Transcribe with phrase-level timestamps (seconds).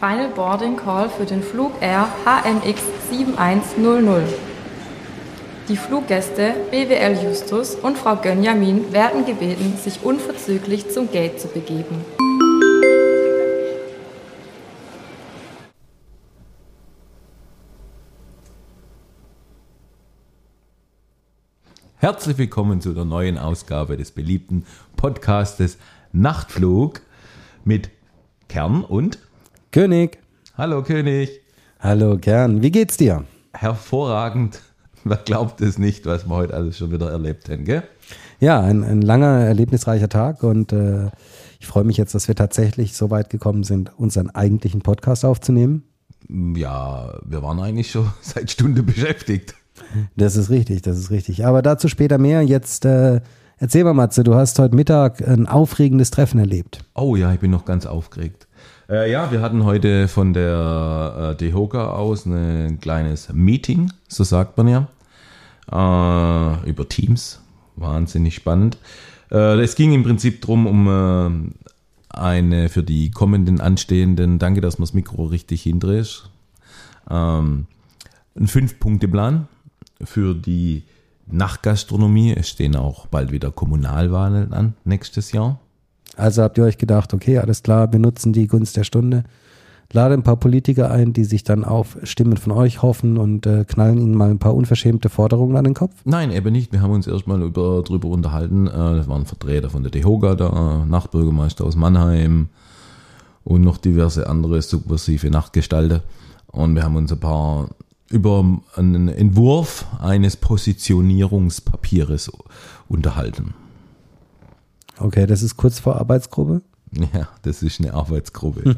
[0.00, 2.80] Final Boarding Call für den Flug Air HMX
[3.10, 4.22] 7100.
[5.68, 12.02] Die Fluggäste BWL Justus und Frau Gönjamin werden gebeten, sich unverzüglich zum Gate zu begeben.
[21.96, 24.64] Herzlich willkommen zu der neuen Ausgabe des beliebten
[24.96, 25.76] Podcastes
[26.12, 27.02] Nachtflug
[27.64, 27.90] mit
[28.48, 29.18] Kern und
[29.72, 30.18] König.
[30.56, 31.42] Hallo König.
[31.78, 32.60] Hallo Kern.
[32.60, 33.24] Wie geht's dir?
[33.52, 34.60] Hervorragend.
[35.04, 37.84] Wer glaubt es nicht, was wir heute alles schon wieder erlebt haben, gell?
[38.40, 41.10] Ja, ein, ein langer, erlebnisreicher Tag und äh,
[41.60, 45.84] ich freue mich jetzt, dass wir tatsächlich so weit gekommen sind, unseren eigentlichen Podcast aufzunehmen.
[46.28, 49.54] Ja, wir waren eigentlich schon seit Stunde beschäftigt.
[50.16, 51.46] Das ist richtig, das ist richtig.
[51.46, 52.42] Aber dazu später mehr.
[52.42, 53.20] Jetzt äh,
[53.58, 56.84] erzähl mal, Matze, du hast heute Mittag ein aufregendes Treffen erlebt.
[56.96, 58.48] Oh ja, ich bin noch ganz aufgeregt.
[58.90, 64.58] Äh, ja, wir hatten heute von der äh, DEHOGA aus ein kleines Meeting, so sagt
[64.58, 64.88] man ja,
[65.70, 67.40] äh, über Teams.
[67.76, 68.78] Wahnsinnig spannend.
[69.30, 74.78] Äh, es ging im Prinzip darum, um äh, eine für die kommenden anstehenden, danke, dass
[74.78, 76.24] man das Mikro richtig hindreht,
[77.08, 77.66] ähm,
[78.34, 79.46] ein Fünf-Punkte-Plan
[80.02, 80.82] für die
[81.28, 82.34] Nachtgastronomie.
[82.34, 85.60] Es stehen auch bald wieder Kommunalwahlen an nächstes Jahr.
[86.16, 89.24] Also habt ihr euch gedacht, okay, alles klar, wir nutzen die Gunst der Stunde,
[89.92, 93.64] lade ein paar Politiker ein, die sich dann auf Stimmen von euch hoffen und äh,
[93.64, 95.94] knallen ihnen mal ein paar unverschämte Forderungen an den Kopf?
[96.04, 96.72] Nein, eben nicht.
[96.72, 98.66] Wir haben uns erstmal über, drüber unterhalten.
[98.66, 102.48] Äh, Das waren Vertreter von der DEHOGA da, Nachtbürgermeister aus Mannheim
[103.44, 106.02] und noch diverse andere subversive Nachtgestalter.
[106.46, 107.68] Und wir haben uns ein paar
[108.10, 112.30] über einen Entwurf eines Positionierungspapiers
[112.88, 113.54] unterhalten.
[115.00, 116.62] Okay, das ist kurz vor Arbeitsgruppe.
[116.92, 118.76] Ja, das ist eine Arbeitsgruppe.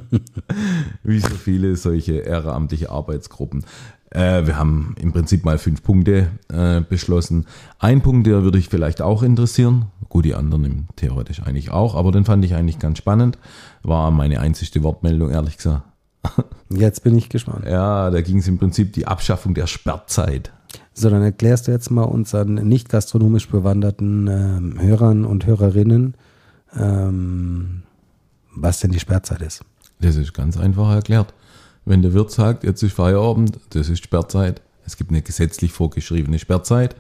[1.02, 3.64] Wie so viele solche ehrenamtliche Arbeitsgruppen.
[4.10, 7.46] Äh, wir haben im Prinzip mal fünf Punkte äh, beschlossen.
[7.78, 9.86] Ein Punkt, der würde ich vielleicht auch interessieren.
[10.08, 13.38] Gut, die anderen im theoretisch eigentlich auch, aber den fand ich eigentlich ganz spannend.
[13.82, 15.82] War meine einzigste Wortmeldung, ehrlich gesagt.
[16.68, 17.64] Jetzt bin ich gespannt.
[17.66, 20.52] Ja, da ging es im Prinzip die Abschaffung der Sperrzeit.
[20.94, 26.14] So, dann erklärst du jetzt mal unseren nicht gastronomisch bewanderten ähm, Hörern und Hörerinnen,
[26.76, 27.82] ähm,
[28.54, 29.64] was denn die Sperrzeit ist.
[30.00, 31.32] Das ist ganz einfach erklärt.
[31.84, 34.62] Wenn der Wirt sagt, jetzt ist Feierabend, das ist Sperrzeit.
[34.84, 36.96] Es gibt eine gesetzlich vorgeschriebene Sperrzeit.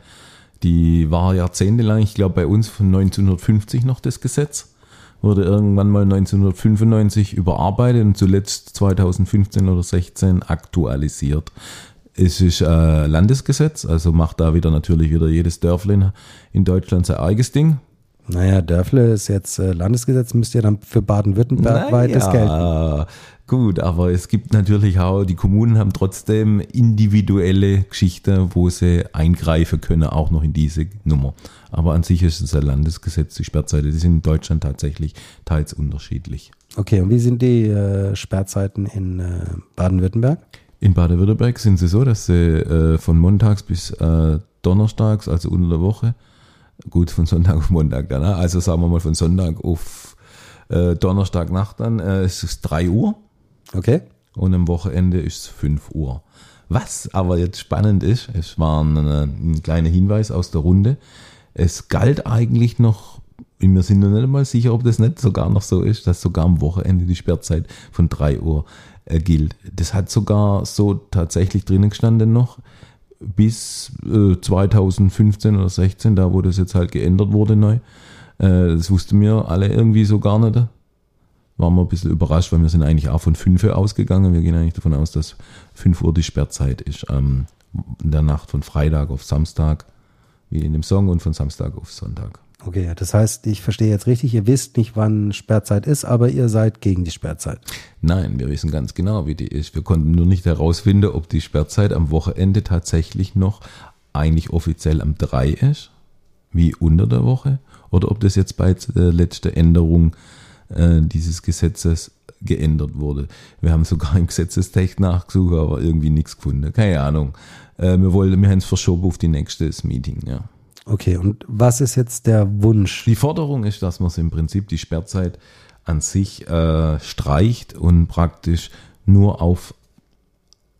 [0.62, 4.68] Die war jahrzehntelang, ich glaube bei uns von 1950 noch das Gesetz.
[5.20, 11.52] Wurde irgendwann mal 1995 überarbeitet und zuletzt 2015 oder 16 aktualisiert.
[12.14, 16.12] Es ist äh, Landesgesetz, also macht da wieder natürlich wieder jedes Dörflin
[16.52, 17.78] in Deutschland sein eigenes Ding.
[18.28, 23.06] Naja, Dörfle ist jetzt äh, Landesgesetz, müsste ja dann für Baden-Württemberg weites gelten.
[23.48, 29.80] Gut, aber es gibt natürlich auch, die Kommunen haben trotzdem individuelle Geschichten, wo sie eingreifen
[29.80, 31.34] können, auch noch in diese Nummer.
[31.70, 35.14] Aber an sich ist es ein Landesgesetz, die Sperrzeit, die sind in Deutschland tatsächlich
[35.44, 36.52] teils unterschiedlich.
[36.76, 39.44] Okay, und wie sind die äh, Sperrzeiten in äh,
[39.76, 40.38] Baden-Württemberg?
[40.82, 45.68] In Baden-Württemberg sind sie so, dass sie äh, von montags bis äh, donnerstags, also unter
[45.68, 46.16] der Woche,
[46.90, 48.34] gut, von Sonntag auf Montag dann, ne?
[48.34, 50.16] also sagen wir mal von Sonntag auf
[50.70, 53.14] äh, Donnerstagnacht dann, äh, es ist 3 Uhr
[53.72, 54.00] Okay.
[54.34, 56.24] und am Wochenende ist es 5 Uhr.
[56.68, 60.96] Was aber jetzt spannend ist, es war ein, ein kleiner Hinweis aus der Runde,
[61.54, 63.20] es galt eigentlich noch,
[63.60, 66.44] wir sind noch nicht mal sicher, ob das nicht sogar noch so ist, dass sogar
[66.44, 68.64] am Wochenende die Sperrzeit von 3 Uhr
[69.04, 69.56] äh, gilt.
[69.74, 72.58] Das hat sogar so tatsächlich drinnen gestanden noch
[73.22, 77.74] bis äh, 2015 oder 16, da wo das jetzt halt geändert wurde neu.
[78.38, 80.66] Äh, das wussten wir alle irgendwie so gar nicht.
[81.56, 84.32] Waren wir ein bisschen überrascht, weil wir sind eigentlich auch von 5 Uhr ausgegangen.
[84.32, 85.36] Wir gehen eigentlich davon aus, dass
[85.74, 87.06] 5 Uhr die Sperrzeit ist.
[87.10, 87.46] Ähm,
[88.02, 89.86] in der Nacht von Freitag auf Samstag,
[90.50, 92.38] wie in dem Song, und von Samstag auf Sonntag.
[92.64, 96.48] Okay, das heißt, ich verstehe jetzt richtig, ihr wisst nicht, wann Sperrzeit ist, aber ihr
[96.48, 97.60] seid gegen die Sperrzeit.
[98.00, 99.74] Nein, wir wissen ganz genau, wie die ist.
[99.74, 103.60] Wir konnten nur nicht herausfinden, ob die Sperrzeit am Wochenende tatsächlich noch
[104.12, 105.90] eigentlich offiziell am 3 ist,
[106.52, 107.58] wie unter der Woche,
[107.90, 110.14] oder ob das jetzt bei der letzten Änderung
[110.68, 113.28] äh, dieses Gesetzes geändert wurde.
[113.60, 116.72] Wir haben sogar im Gesetzestext nachgesucht, aber irgendwie nichts gefunden.
[116.72, 117.36] Keine Ahnung.
[117.76, 120.44] Äh, wir wollen, wir haben es verschoben auf die nächste Meeting, ja.
[120.84, 123.04] Okay, und was ist jetzt der Wunsch?
[123.04, 125.38] Die Forderung ist, dass man im Prinzip die Sperrzeit
[125.84, 128.70] an sich äh, streicht und praktisch
[129.06, 129.74] nur auf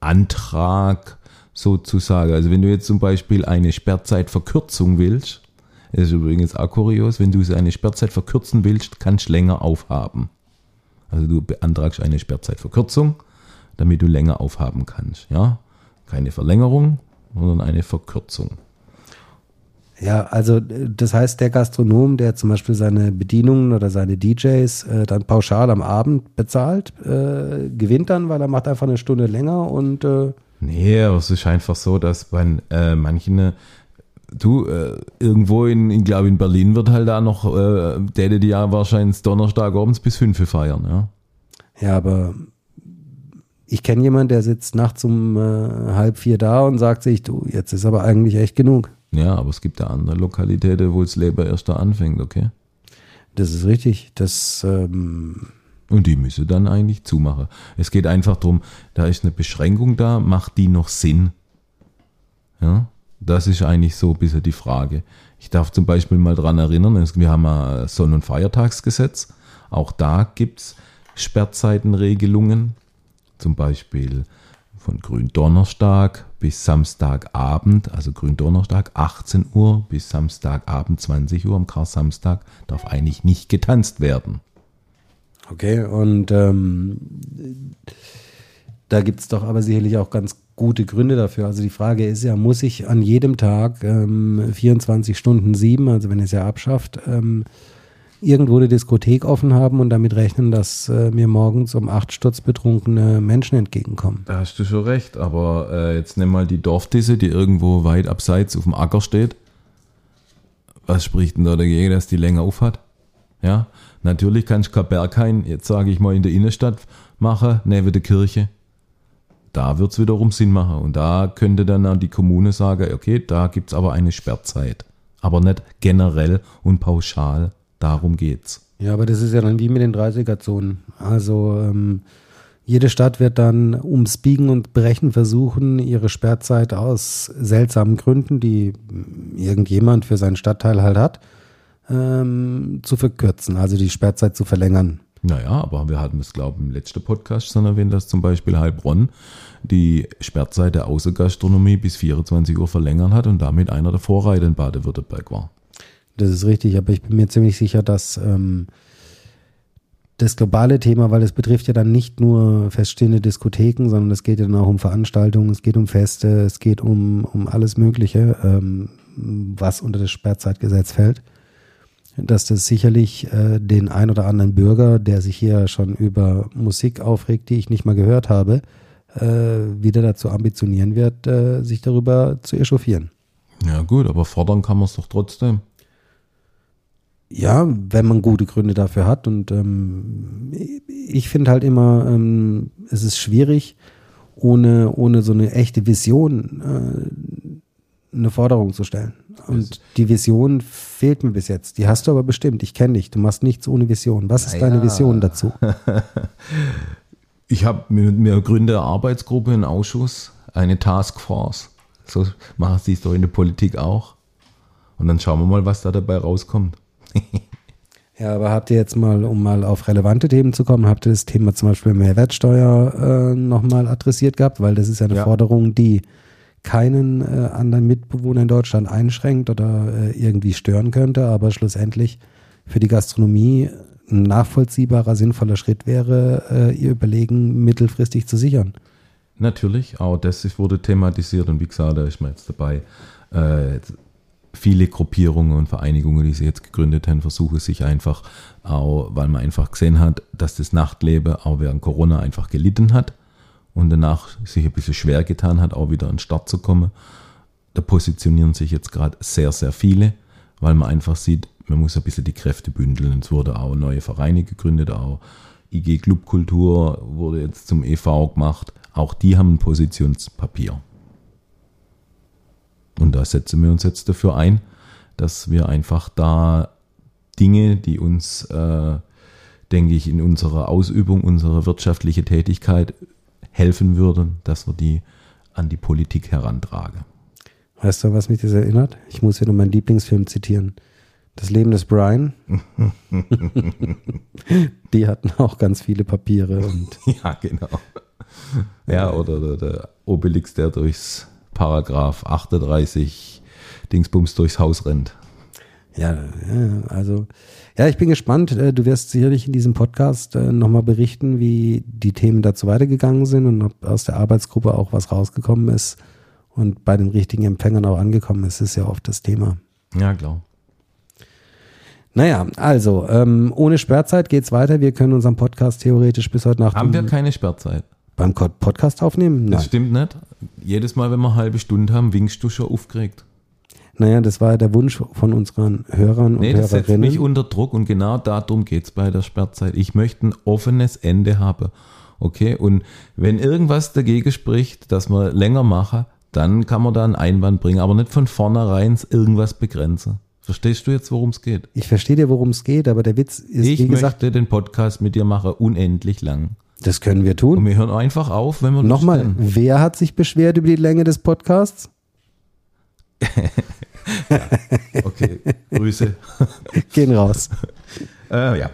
[0.00, 1.18] Antrag
[1.54, 2.32] sozusagen.
[2.32, 5.42] Also wenn du jetzt zum Beispiel eine Sperrzeitverkürzung willst,
[5.92, 10.30] das ist übrigens auch kurios, wenn du eine Sperrzeit verkürzen willst, kannst du länger aufhaben.
[11.10, 13.16] Also du beantragst eine Sperrzeitverkürzung
[13.76, 15.28] damit du länger aufhaben kannst.
[15.30, 15.58] Ja,
[16.06, 16.98] keine Verlängerung,
[17.34, 18.58] sondern eine Verkürzung.
[20.02, 25.06] Ja, also das heißt, der Gastronom, der zum Beispiel seine Bedienungen oder seine DJs äh,
[25.06, 29.70] dann pauschal am Abend bezahlt, äh, gewinnt dann, weil er macht einfach eine Stunde länger
[29.70, 33.52] und äh Nee, aber es ist einfach so, dass bei äh, manchen,
[34.32, 38.48] du, äh, irgendwo in, in glaube in Berlin wird halt da noch, äh, der die
[38.48, 41.08] ja wahrscheinlich Donnerstag abends bis fünf feiern, ja.
[41.80, 42.34] Ja, aber
[43.66, 45.40] ich kenne jemanden, der sitzt nachts um äh,
[45.94, 48.90] halb vier da und sagt sich, du, jetzt ist aber eigentlich echt genug.
[49.14, 52.50] Ja, aber es gibt ja andere Lokalitäten, wo das Leben erst da anfängt, okay?
[53.34, 54.10] Das ist richtig.
[54.14, 55.48] Das ähm,
[55.90, 57.48] Und die müsse dann eigentlich zumachen.
[57.76, 58.62] Es geht einfach darum,
[58.94, 61.32] da ist eine Beschränkung da, macht die noch Sinn?
[62.60, 62.86] Ja,
[63.20, 65.02] das ist eigentlich so ein bisschen die Frage.
[65.38, 69.28] Ich darf zum Beispiel mal dran erinnern, es- wir haben ein Sonn- und Feiertagsgesetz.
[69.70, 70.76] Auch da gibt's
[71.14, 72.74] Sperrzeitenregelungen.
[73.38, 74.24] Zum Beispiel
[74.78, 81.54] von Gründonnerstag bis Samstagabend, also Gründonnerstag 18 Uhr bis Samstagabend 20 Uhr.
[81.54, 84.40] Am Kar-Samstag darf eigentlich nicht getanzt werden.
[85.48, 86.96] Okay, und ähm,
[88.88, 91.46] da gibt es doch aber sicherlich auch ganz gute Gründe dafür.
[91.46, 96.10] Also die Frage ist ja, muss ich an jedem Tag ähm, 24 Stunden sieben, also
[96.10, 97.44] wenn ihr es ja abschafft, ähm,
[98.22, 103.20] irgendwo eine Diskothek offen haben und damit rechnen, dass äh, mir morgens um acht sturzbetrunkene
[103.20, 104.22] Menschen entgegenkommen?
[104.26, 108.06] Da hast du schon recht, aber äh, jetzt nimm mal die Dorfdisse, die irgendwo weit
[108.06, 109.36] abseits auf dem Acker steht.
[110.86, 112.78] Was spricht denn da dagegen, dass die länger aufhat?
[113.42, 113.66] Ja,
[114.02, 116.78] natürlich kannst du kein Berghain, jetzt sage ich mal, in der Innenstadt
[117.18, 118.48] machen, neben der Kirche.
[119.52, 120.76] Da wird's wiederum Sinn machen.
[120.76, 124.84] Und da könnte dann die Kommune sagen, okay, da gibt's aber eine Sperrzeit.
[125.20, 127.52] Aber nicht generell und pauschal.
[127.82, 128.64] Darum geht's.
[128.78, 130.84] Ja, aber das ist ja dann wie mit den 30er-Zonen.
[130.98, 132.02] Also ähm,
[132.64, 138.72] jede Stadt wird dann ums Biegen und Brechen versuchen, ihre Sperrzeit aus seltsamen Gründen, die
[139.36, 141.20] irgendjemand für seinen Stadtteil halt hat,
[141.90, 145.00] ähm, zu verkürzen, also die Sperrzeit zu verlängern.
[145.22, 148.58] Naja, aber wir hatten es, glaube ich, im letzten Podcast schon erwähnt, dass zum Beispiel
[148.58, 149.08] Heilbronn
[149.64, 154.54] die Sperrzeit der Außengastronomie bis 24 Uhr verlängern hat und damit einer der Vorreiter in
[154.54, 155.50] Baden-Württemberg war.
[156.22, 158.68] Das ist richtig, aber ich bin mir ziemlich sicher, dass ähm,
[160.18, 164.38] das globale Thema, weil es betrifft ja dann nicht nur feststehende Diskotheken, sondern es geht
[164.38, 168.36] ja dann auch um Veranstaltungen, es geht um Feste, es geht um, um alles Mögliche,
[168.44, 171.22] ähm, was unter das Sperrzeitgesetz fällt.
[172.16, 177.00] Dass das sicherlich äh, den ein oder anderen Bürger, der sich hier schon über Musik
[177.00, 178.62] aufregt, die ich nicht mal gehört habe,
[179.16, 179.26] äh,
[179.82, 183.10] wieder dazu ambitionieren wird, äh, sich darüber zu echauffieren.
[183.66, 185.60] Ja gut, aber fordern kann man es doch trotzdem.
[187.34, 189.26] Ja, wenn man gute Gründe dafür hat.
[189.26, 190.52] Und ähm,
[190.86, 193.76] ich finde halt immer, ähm, es ist schwierig,
[194.36, 196.62] ohne, ohne so eine echte Vision
[198.12, 199.14] äh, eine Forderung zu stellen.
[199.46, 201.78] Und die Vision fehlt mir bis jetzt.
[201.78, 202.62] Die hast du aber bestimmt.
[202.62, 203.10] Ich kenne dich.
[203.10, 204.28] Du machst nichts ohne Vision.
[204.28, 204.68] Was ist Naja.
[204.68, 205.52] deine Vision dazu?
[207.48, 211.68] Ich habe mir, mir gründe eine Arbeitsgruppe, einen Ausschuss, eine Taskforce.
[212.06, 212.26] So
[212.56, 214.14] machen sie es doch in der Politik auch.
[214.96, 216.78] Und dann schauen wir mal, was da dabei rauskommt.
[218.18, 221.10] Ja, aber habt ihr jetzt mal, um mal auf relevante Themen zu kommen, habt ihr
[221.10, 224.60] das Thema zum Beispiel Mehrwertsteuer äh, nochmal adressiert gehabt?
[224.60, 225.24] Weil das ist ja eine Ja.
[225.24, 226.02] Forderung, die
[226.62, 232.18] keinen äh, anderen Mitbewohner in Deutschland einschränkt oder äh, irgendwie stören könnte, aber schlussendlich
[232.66, 233.70] für die Gastronomie
[234.10, 238.74] ein nachvollziehbarer, sinnvoller Schritt wäre, äh, ihr Überlegen mittelfristig zu sichern.
[239.38, 242.82] Natürlich, auch das wurde thematisiert und wie gesagt, da ist man jetzt dabei.
[244.54, 248.22] Viele Gruppierungen und Vereinigungen, die sie jetzt gegründet haben, versuchen sich einfach,
[248.62, 253.14] auch, weil man einfach gesehen hat, dass das Nachtleben auch während Corona einfach gelitten hat
[253.74, 256.90] und danach sich ein bisschen schwer getan hat, auch wieder an den Start zu kommen.
[257.74, 260.12] Da positionieren sich jetzt gerade sehr, sehr viele,
[260.60, 263.20] weil man einfach sieht, man muss ein bisschen die Kräfte bündeln.
[263.20, 265.20] Es wurde auch neue Vereine gegründet, auch
[265.70, 268.72] IG Clubkultur wurde jetzt zum EV gemacht.
[268.92, 270.80] Auch die haben ein Positionspapier.
[273.02, 274.60] Und da setzen wir uns jetzt dafür ein,
[275.16, 276.68] dass wir einfach da
[277.38, 278.98] Dinge, die uns, äh,
[279.72, 282.94] denke ich, in unserer Ausübung unserer wirtschaftlichen Tätigkeit
[283.50, 285.02] helfen würden, dass wir die
[285.52, 287.00] an die Politik herantragen.
[287.82, 288.96] Weißt du, was mich das erinnert?
[289.08, 290.76] Ich muss hier nur meinen Lieblingsfilm zitieren.
[291.34, 292.34] Das Leben des Brian.
[294.92, 296.70] Die hatten auch ganz viele Papiere
[297.24, 297.68] Ja, genau.
[298.86, 303.42] Ja, oder der, der Obelix, der durchs Paragraph 38
[303.92, 305.16] Dingsbums durchs Haus rennt.
[305.96, 306.16] Ja,
[306.88, 307.26] also,
[307.76, 308.52] ja, ich bin gespannt.
[308.52, 313.26] Äh, Du wirst sicherlich in diesem Podcast äh, nochmal berichten, wie die Themen dazu weitergegangen
[313.26, 315.98] sind und ob aus der Arbeitsgruppe auch was rausgekommen ist
[316.54, 319.58] und bei den richtigen Empfängern auch angekommen ist, ist ja oft das Thema.
[319.94, 320.42] Ja, klar.
[322.14, 324.80] Naja, also, ähm, ohne Sperrzeit geht's weiter.
[324.80, 327.84] Wir können unseren Podcast theoretisch bis heute Nacht Haben wir keine Sperrzeit?
[328.22, 329.50] Beim Podcast aufnehmen?
[329.50, 329.66] Das Nein.
[329.66, 330.16] stimmt nicht.
[330.62, 333.24] Jedes Mal, wenn wir eine halbe Stunde haben, winkst du schon aufgeregt.
[333.98, 337.44] Naja, das war ja der Wunsch von unseren Hörern und Nee, das setzt mich unter
[337.44, 339.74] Druck und genau darum geht's bei der Sperrzeit.
[339.76, 341.70] Ich möchte ein offenes Ende haben.
[342.20, 342.54] Okay?
[342.54, 342.84] Und
[343.16, 347.80] wenn irgendwas dagegen spricht, dass wir länger machen, dann kann man da einen Einwand bringen,
[347.80, 350.20] aber nicht von vornherein irgendwas begrenzen.
[350.40, 351.68] Verstehst du jetzt, worum es geht?
[351.74, 354.46] ich verstehe dir, worum es geht, aber der Witz ist, ich wie gesagt, möchte den
[354.46, 356.56] Podcast mit dir machen, unendlich lang.
[356.82, 357.66] Das können wir Und tun.
[357.66, 361.18] wir hören einfach auf, wenn wir Nochmal, wer hat sich beschwert über die Länge des
[361.18, 361.88] Podcasts?
[365.04, 365.38] Okay,
[365.72, 366.14] Grüße.
[366.92, 367.48] Gehen raus.
[368.30, 368.70] Äh, ja.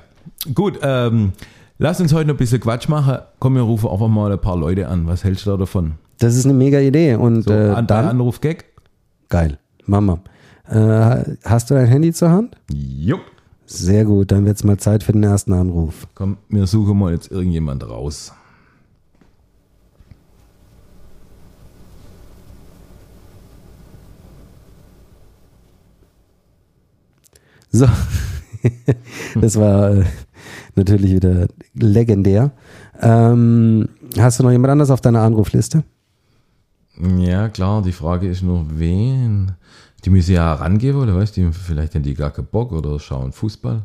[0.55, 1.33] Gut, ähm,
[1.79, 3.19] lass uns heute noch ein bisschen Quatsch machen.
[3.41, 5.09] Komm, wir rufen einfach mal ein paar Leute an.
[5.09, 5.95] Was hältst du da davon?
[6.21, 7.17] Das ist eine mega Idee.
[7.17, 8.67] Und So, äh, an, dann, Anruf Gag?
[9.29, 10.21] geil, Mama.
[10.71, 12.57] Äh, hast du dein Handy zur Hand?
[12.71, 13.23] Jupp.
[13.71, 16.07] Sehr gut, dann wird's mal Zeit für den ersten Anruf.
[16.15, 18.33] Komm, wir suchen mal jetzt irgendjemand raus.
[27.71, 27.87] So,
[29.39, 30.05] das war äh,
[30.75, 32.53] natürlich wieder legendär.
[33.03, 35.85] Ähm, hast du noch jemand anders auf deiner Anrufliste?
[37.19, 39.53] Ja, klar, die Frage ist nur, wen?
[40.05, 41.53] Die müssen ja rangehen wollen, weißt du?
[41.53, 43.83] Vielleicht haben die gar keinen Bock oder schauen Fußball.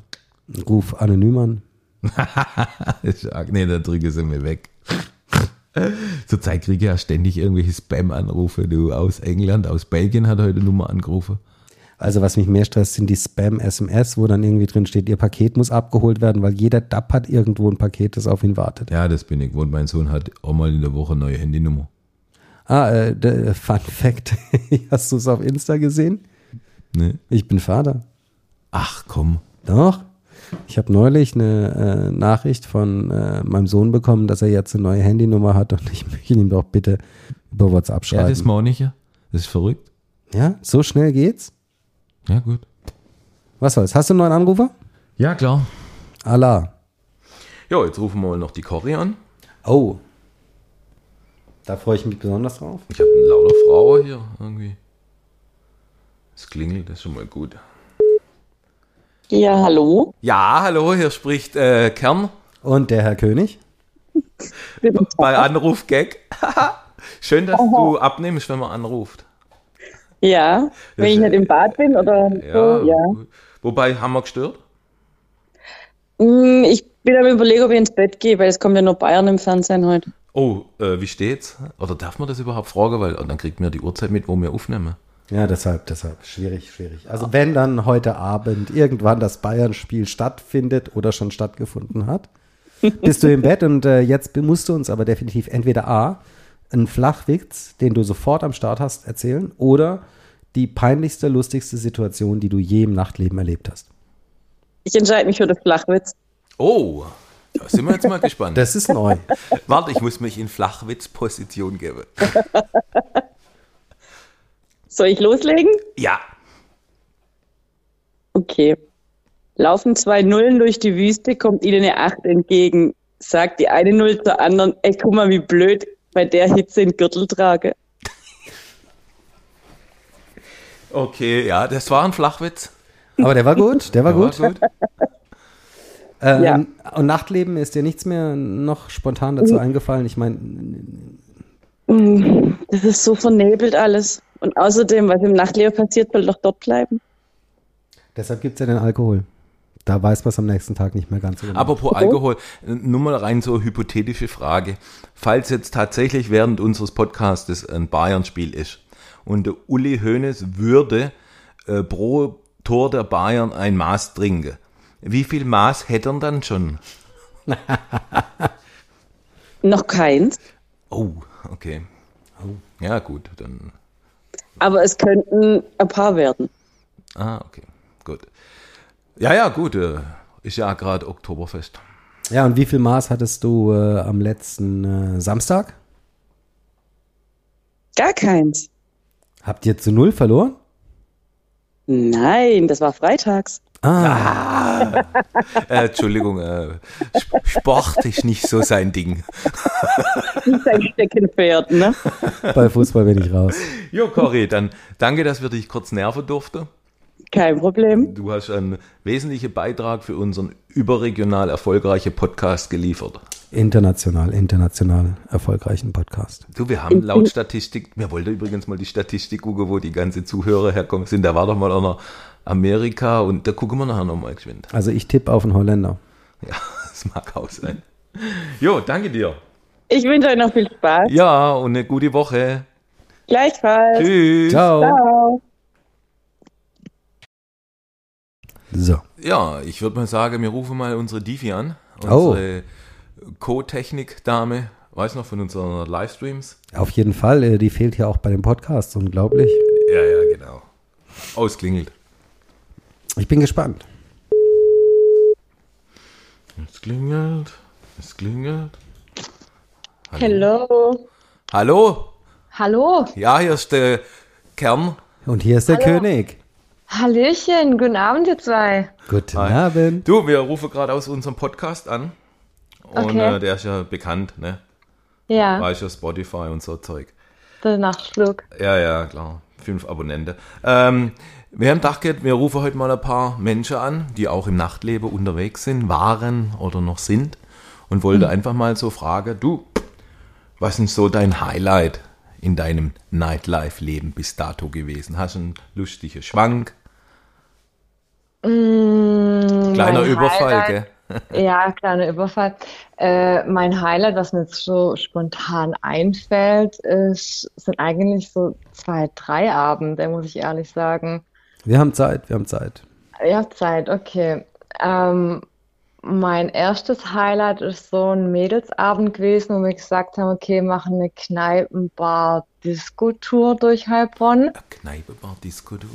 [0.68, 1.62] Ruf anonym an.
[3.52, 4.70] Nee, da drücke sie mir weg.
[6.28, 8.68] Zurzeit kriege ich ja ständig irgendwelche Spam-Anrufe.
[8.68, 11.40] Du aus England, aus Belgien hat heute Nummer angerufen.
[11.98, 15.56] Also was mich mehr stresst, sind die Spam-SMS, wo dann irgendwie drin steht, ihr Paket
[15.56, 18.92] muss abgeholt werden, weil jeder Dapp hat irgendwo ein Paket, das auf ihn wartet.
[18.92, 19.72] Ja, das bin ich gewohnt.
[19.72, 21.88] Mein Sohn hat auch mal in der Woche eine neue Handynummer.
[22.66, 24.36] Ah, äh, der Fun Fact.
[24.92, 26.26] Hast du es auf Insta gesehen?
[26.96, 27.20] Ne?
[27.30, 28.04] Ich bin Vater.
[28.72, 29.40] Ach komm.
[29.66, 30.04] Doch.
[30.68, 34.84] Ich habe neulich eine äh, Nachricht von äh, meinem Sohn bekommen, dass er jetzt eine
[34.84, 37.00] neue Handynummer hat und ich möchte ihm doch bitte
[37.52, 38.48] über WhatsApp Ja, das schreiben.
[38.48, 38.94] meine ich ja.
[39.32, 39.92] Das ist verrückt.
[40.34, 41.52] Ja, so schnell geht's?
[42.28, 42.60] Ja, gut.
[43.60, 43.96] Was soll's?
[43.96, 44.70] Hast du einen neuen Anrufer?
[45.18, 45.66] Ja, klar.
[46.24, 46.74] Allah.
[47.70, 49.16] Ja, jetzt rufen wir mal noch die Cory an.
[49.66, 49.98] Oh.
[51.66, 52.82] Da freue ich mich besonders drauf.
[52.90, 54.76] Ich habe eine laute Frau hier irgendwie.
[56.36, 57.56] Es klingelt, das ist schon mal gut.
[59.30, 60.14] Ja, hallo.
[60.22, 62.30] Ja, hallo, hier spricht äh, Kern
[62.62, 63.60] Und der Herr König?
[65.18, 66.20] bei Anruf Gag.
[67.22, 69.26] Schön, dass du abnimmst, wenn man anruft.
[70.22, 72.98] Ja, wenn ich nicht im Bad bin oder Ja, so, ja.
[73.62, 74.58] Wobei, haben wir gestört?
[76.20, 78.96] Hm, Ich bin am überlegen, ob ich ins Bett gehe, weil es kommt ja nur
[78.96, 80.12] Bayern im Fernsehen heute.
[80.34, 81.58] Oh, äh, wie steht's?
[81.78, 83.00] Oder darf man das überhaupt fragen?
[83.00, 84.96] Weil und dann kriegt man die Uhrzeit mit, wo wir aufnehmen.
[85.30, 86.26] Ja, deshalb, deshalb.
[86.26, 87.10] Schwierig, schwierig.
[87.10, 92.30] Also wenn dann heute Abend irgendwann das Bayern-Spiel stattfindet oder schon stattgefunden hat,
[93.02, 96.22] bist du im Bett und äh, jetzt musst du uns aber definitiv entweder A,
[96.72, 100.04] einen Flachwitz, den du sofort am Start hast, erzählen oder
[100.56, 103.88] die peinlichste, lustigste Situation, die du je im Nachtleben erlebt hast.
[104.84, 106.14] Ich entscheide mich für den Flachwitz.
[106.58, 107.06] Oh,
[107.54, 108.58] da sind wir jetzt mal gespannt.
[108.58, 109.16] Das ist neu.
[109.68, 112.04] Warte, ich muss mich in Flachwitzposition geben.
[114.88, 115.72] Soll ich loslegen?
[115.98, 116.20] Ja.
[118.34, 118.78] Okay.
[119.56, 122.96] Laufen zwei Nullen durch die Wüste, kommt ihnen eine Acht entgegen.
[123.20, 126.98] Sagt die eine Null zur anderen, ey, guck mal, wie blöd, bei der Hitze den
[126.98, 127.74] Gürtel trage.
[130.92, 132.72] Okay, ja, das war ein Flachwitz.
[133.18, 134.38] Aber der war gut, der war Ja, gut.
[134.38, 134.60] gut.
[136.24, 136.66] Ähm, Ja.
[136.96, 140.06] Und Nachtleben ist dir nichts mehr noch spontan dazu eingefallen?
[140.06, 140.38] Ich meine,
[141.88, 144.22] Hm, Das ist so vernebelt alles.
[144.40, 147.00] Und außerdem, was im Nachtleben passiert, soll doch dort bleiben.
[148.16, 149.24] deshalb gibt es ja den Alkohol.
[149.86, 151.60] Da weiß man es am nächsten Tag nicht mehr ganz so genau.
[151.60, 154.78] Apropos Alkohol, nur mal rein so eine hypothetische Frage.
[155.14, 158.80] Falls jetzt tatsächlich während unseres Podcastes ein Bayern-Spiel ist
[159.26, 161.12] und der Uli Hoeneß würde
[161.68, 164.58] äh, pro Tor der Bayern ein Maß trinken,
[165.06, 166.80] wie viel Maß hätte er dann schon?
[169.62, 170.38] Noch keins.
[170.90, 171.12] Oh,
[171.50, 171.82] okay.
[172.80, 173.72] Ja, gut, dann.
[174.60, 176.50] Aber es könnten ein paar werden.
[177.16, 177.64] Ah, okay,
[178.04, 178.22] gut.
[179.18, 179.76] Ja, ja, gut.
[179.76, 180.00] Äh,
[180.42, 181.80] ist ja gerade Oktoberfest.
[182.30, 184.84] Ja, und wie viel Maß hattest du äh, am letzten
[185.18, 185.74] äh, Samstag?
[187.96, 188.70] Gar keins.
[189.44, 190.56] Habt ihr zu null verloren?
[191.86, 193.62] Nein, das war freitags.
[193.84, 195.04] Ah,
[195.70, 196.68] Äh, Entschuldigung, äh,
[197.20, 199.24] Sp- Sport ist nicht so sein Ding.
[200.46, 201.94] Nicht sein Steckenpferd, ne?
[202.56, 203.56] bei Fußball bin ich raus.
[203.92, 206.68] Jo, Cory, dann danke, dass wir dich kurz nerven durften.
[207.32, 208.14] Kein Problem.
[208.14, 213.20] Du hast einen wesentlichen Beitrag für unseren überregional erfolgreichen Podcast geliefert.
[213.52, 216.48] International, international erfolgreichen Podcast.
[216.56, 220.26] Du, wir haben laut Statistik, wir wollten übrigens mal die Statistik gucken, wo die ganzen
[220.26, 221.24] Zuhörer herkommen sind.
[221.24, 221.98] Da war doch mal einer
[222.46, 224.68] Amerika und da gucken wir nachher nochmal geschwind.
[224.74, 225.98] Also ich tippe auf einen Holländer.
[226.42, 226.56] Ja,
[226.90, 227.82] das mag auch sein.
[228.60, 229.36] Jo, danke dir.
[229.90, 231.10] Ich wünsche euch noch viel Spaß.
[231.12, 232.66] Ja, und eine gute Woche.
[233.28, 234.00] Gleichfalls.
[234.00, 234.52] Tschüss.
[234.52, 234.82] Ciao.
[234.82, 235.42] Ciao.
[238.72, 238.98] So.
[239.22, 241.76] Ja, ich würde mal sagen, wir rufen mal unsere Divi an.
[242.04, 242.32] Oh.
[242.32, 242.64] Unsere
[243.40, 246.60] Co-Technik-Dame, weiß noch von unseren Livestreams.
[246.76, 249.52] Auf jeden Fall, äh, die fehlt hier auch bei dem Podcast, unglaublich.
[249.92, 250.62] Ja, ja, genau.
[251.36, 251.92] Ausklingelt.
[253.18, 253.86] Ich bin gespannt.
[256.70, 257.52] Es klingelt.
[258.00, 258.72] Es klingelt.
[260.12, 261.08] Hello.
[261.52, 262.10] Hallo?
[262.52, 264.00] Hallo, Ja, hier ist der
[264.56, 264.96] Kern.
[265.26, 266.00] Und hier ist der Hallo.
[266.00, 266.38] König.
[266.88, 268.90] Hallöchen, guten Abend ihr zwei.
[269.10, 269.52] Guten Hi.
[269.52, 270.08] Abend.
[270.08, 272.12] Du, wir rufen gerade aus unserem Podcast an.
[272.84, 273.36] Und Okay.
[273.38, 274.60] äh, der ist ja bekannt, ne?
[275.28, 277.08] Ja, Weißt ja, Spotify und so Zeug.
[277.64, 278.44] der Nachtflug.
[278.60, 279.42] Ja, ja, klar.
[279.64, 280.36] Fünf Abonnenten.
[280.64, 281.12] Ähm,
[281.52, 285.10] wir haben gedacht, wir rufen heute mal ein paar Menschen an, die auch im Nachtleben
[285.10, 287.38] unterwegs sind, waren oder noch sind.
[287.90, 289.68] Und wollte einfach mal so fragen, du,
[290.60, 292.00] was ist so dein Highlight
[292.42, 295.18] in deinem Nightlife-Leben bis dato gewesen?
[295.18, 296.74] Hast du einen lustigen Schwank?
[298.44, 300.88] Mm, Kleiner Überfall, Highlight- gell?
[301.34, 302.56] Ja, kleiner Überfall.
[302.98, 309.52] Äh, mein Highlight, was mir jetzt so spontan einfällt, ist, sind eigentlich so zwei, drei
[309.52, 311.24] Abende, muss ich ehrlich sagen.
[311.66, 312.84] Wir haben Zeit, wir haben Zeit.
[313.26, 314.46] Ihr habt Zeit, okay.
[314.80, 315.42] Ähm,
[316.02, 321.10] mein erstes Highlight ist so ein Mädelsabend gewesen, wo wir gesagt haben, okay, machen eine
[321.10, 324.52] Kneipenbar-Disco-Tour durch Heilbronn.
[324.70, 325.88] Kneipe, Bar, Disco, du.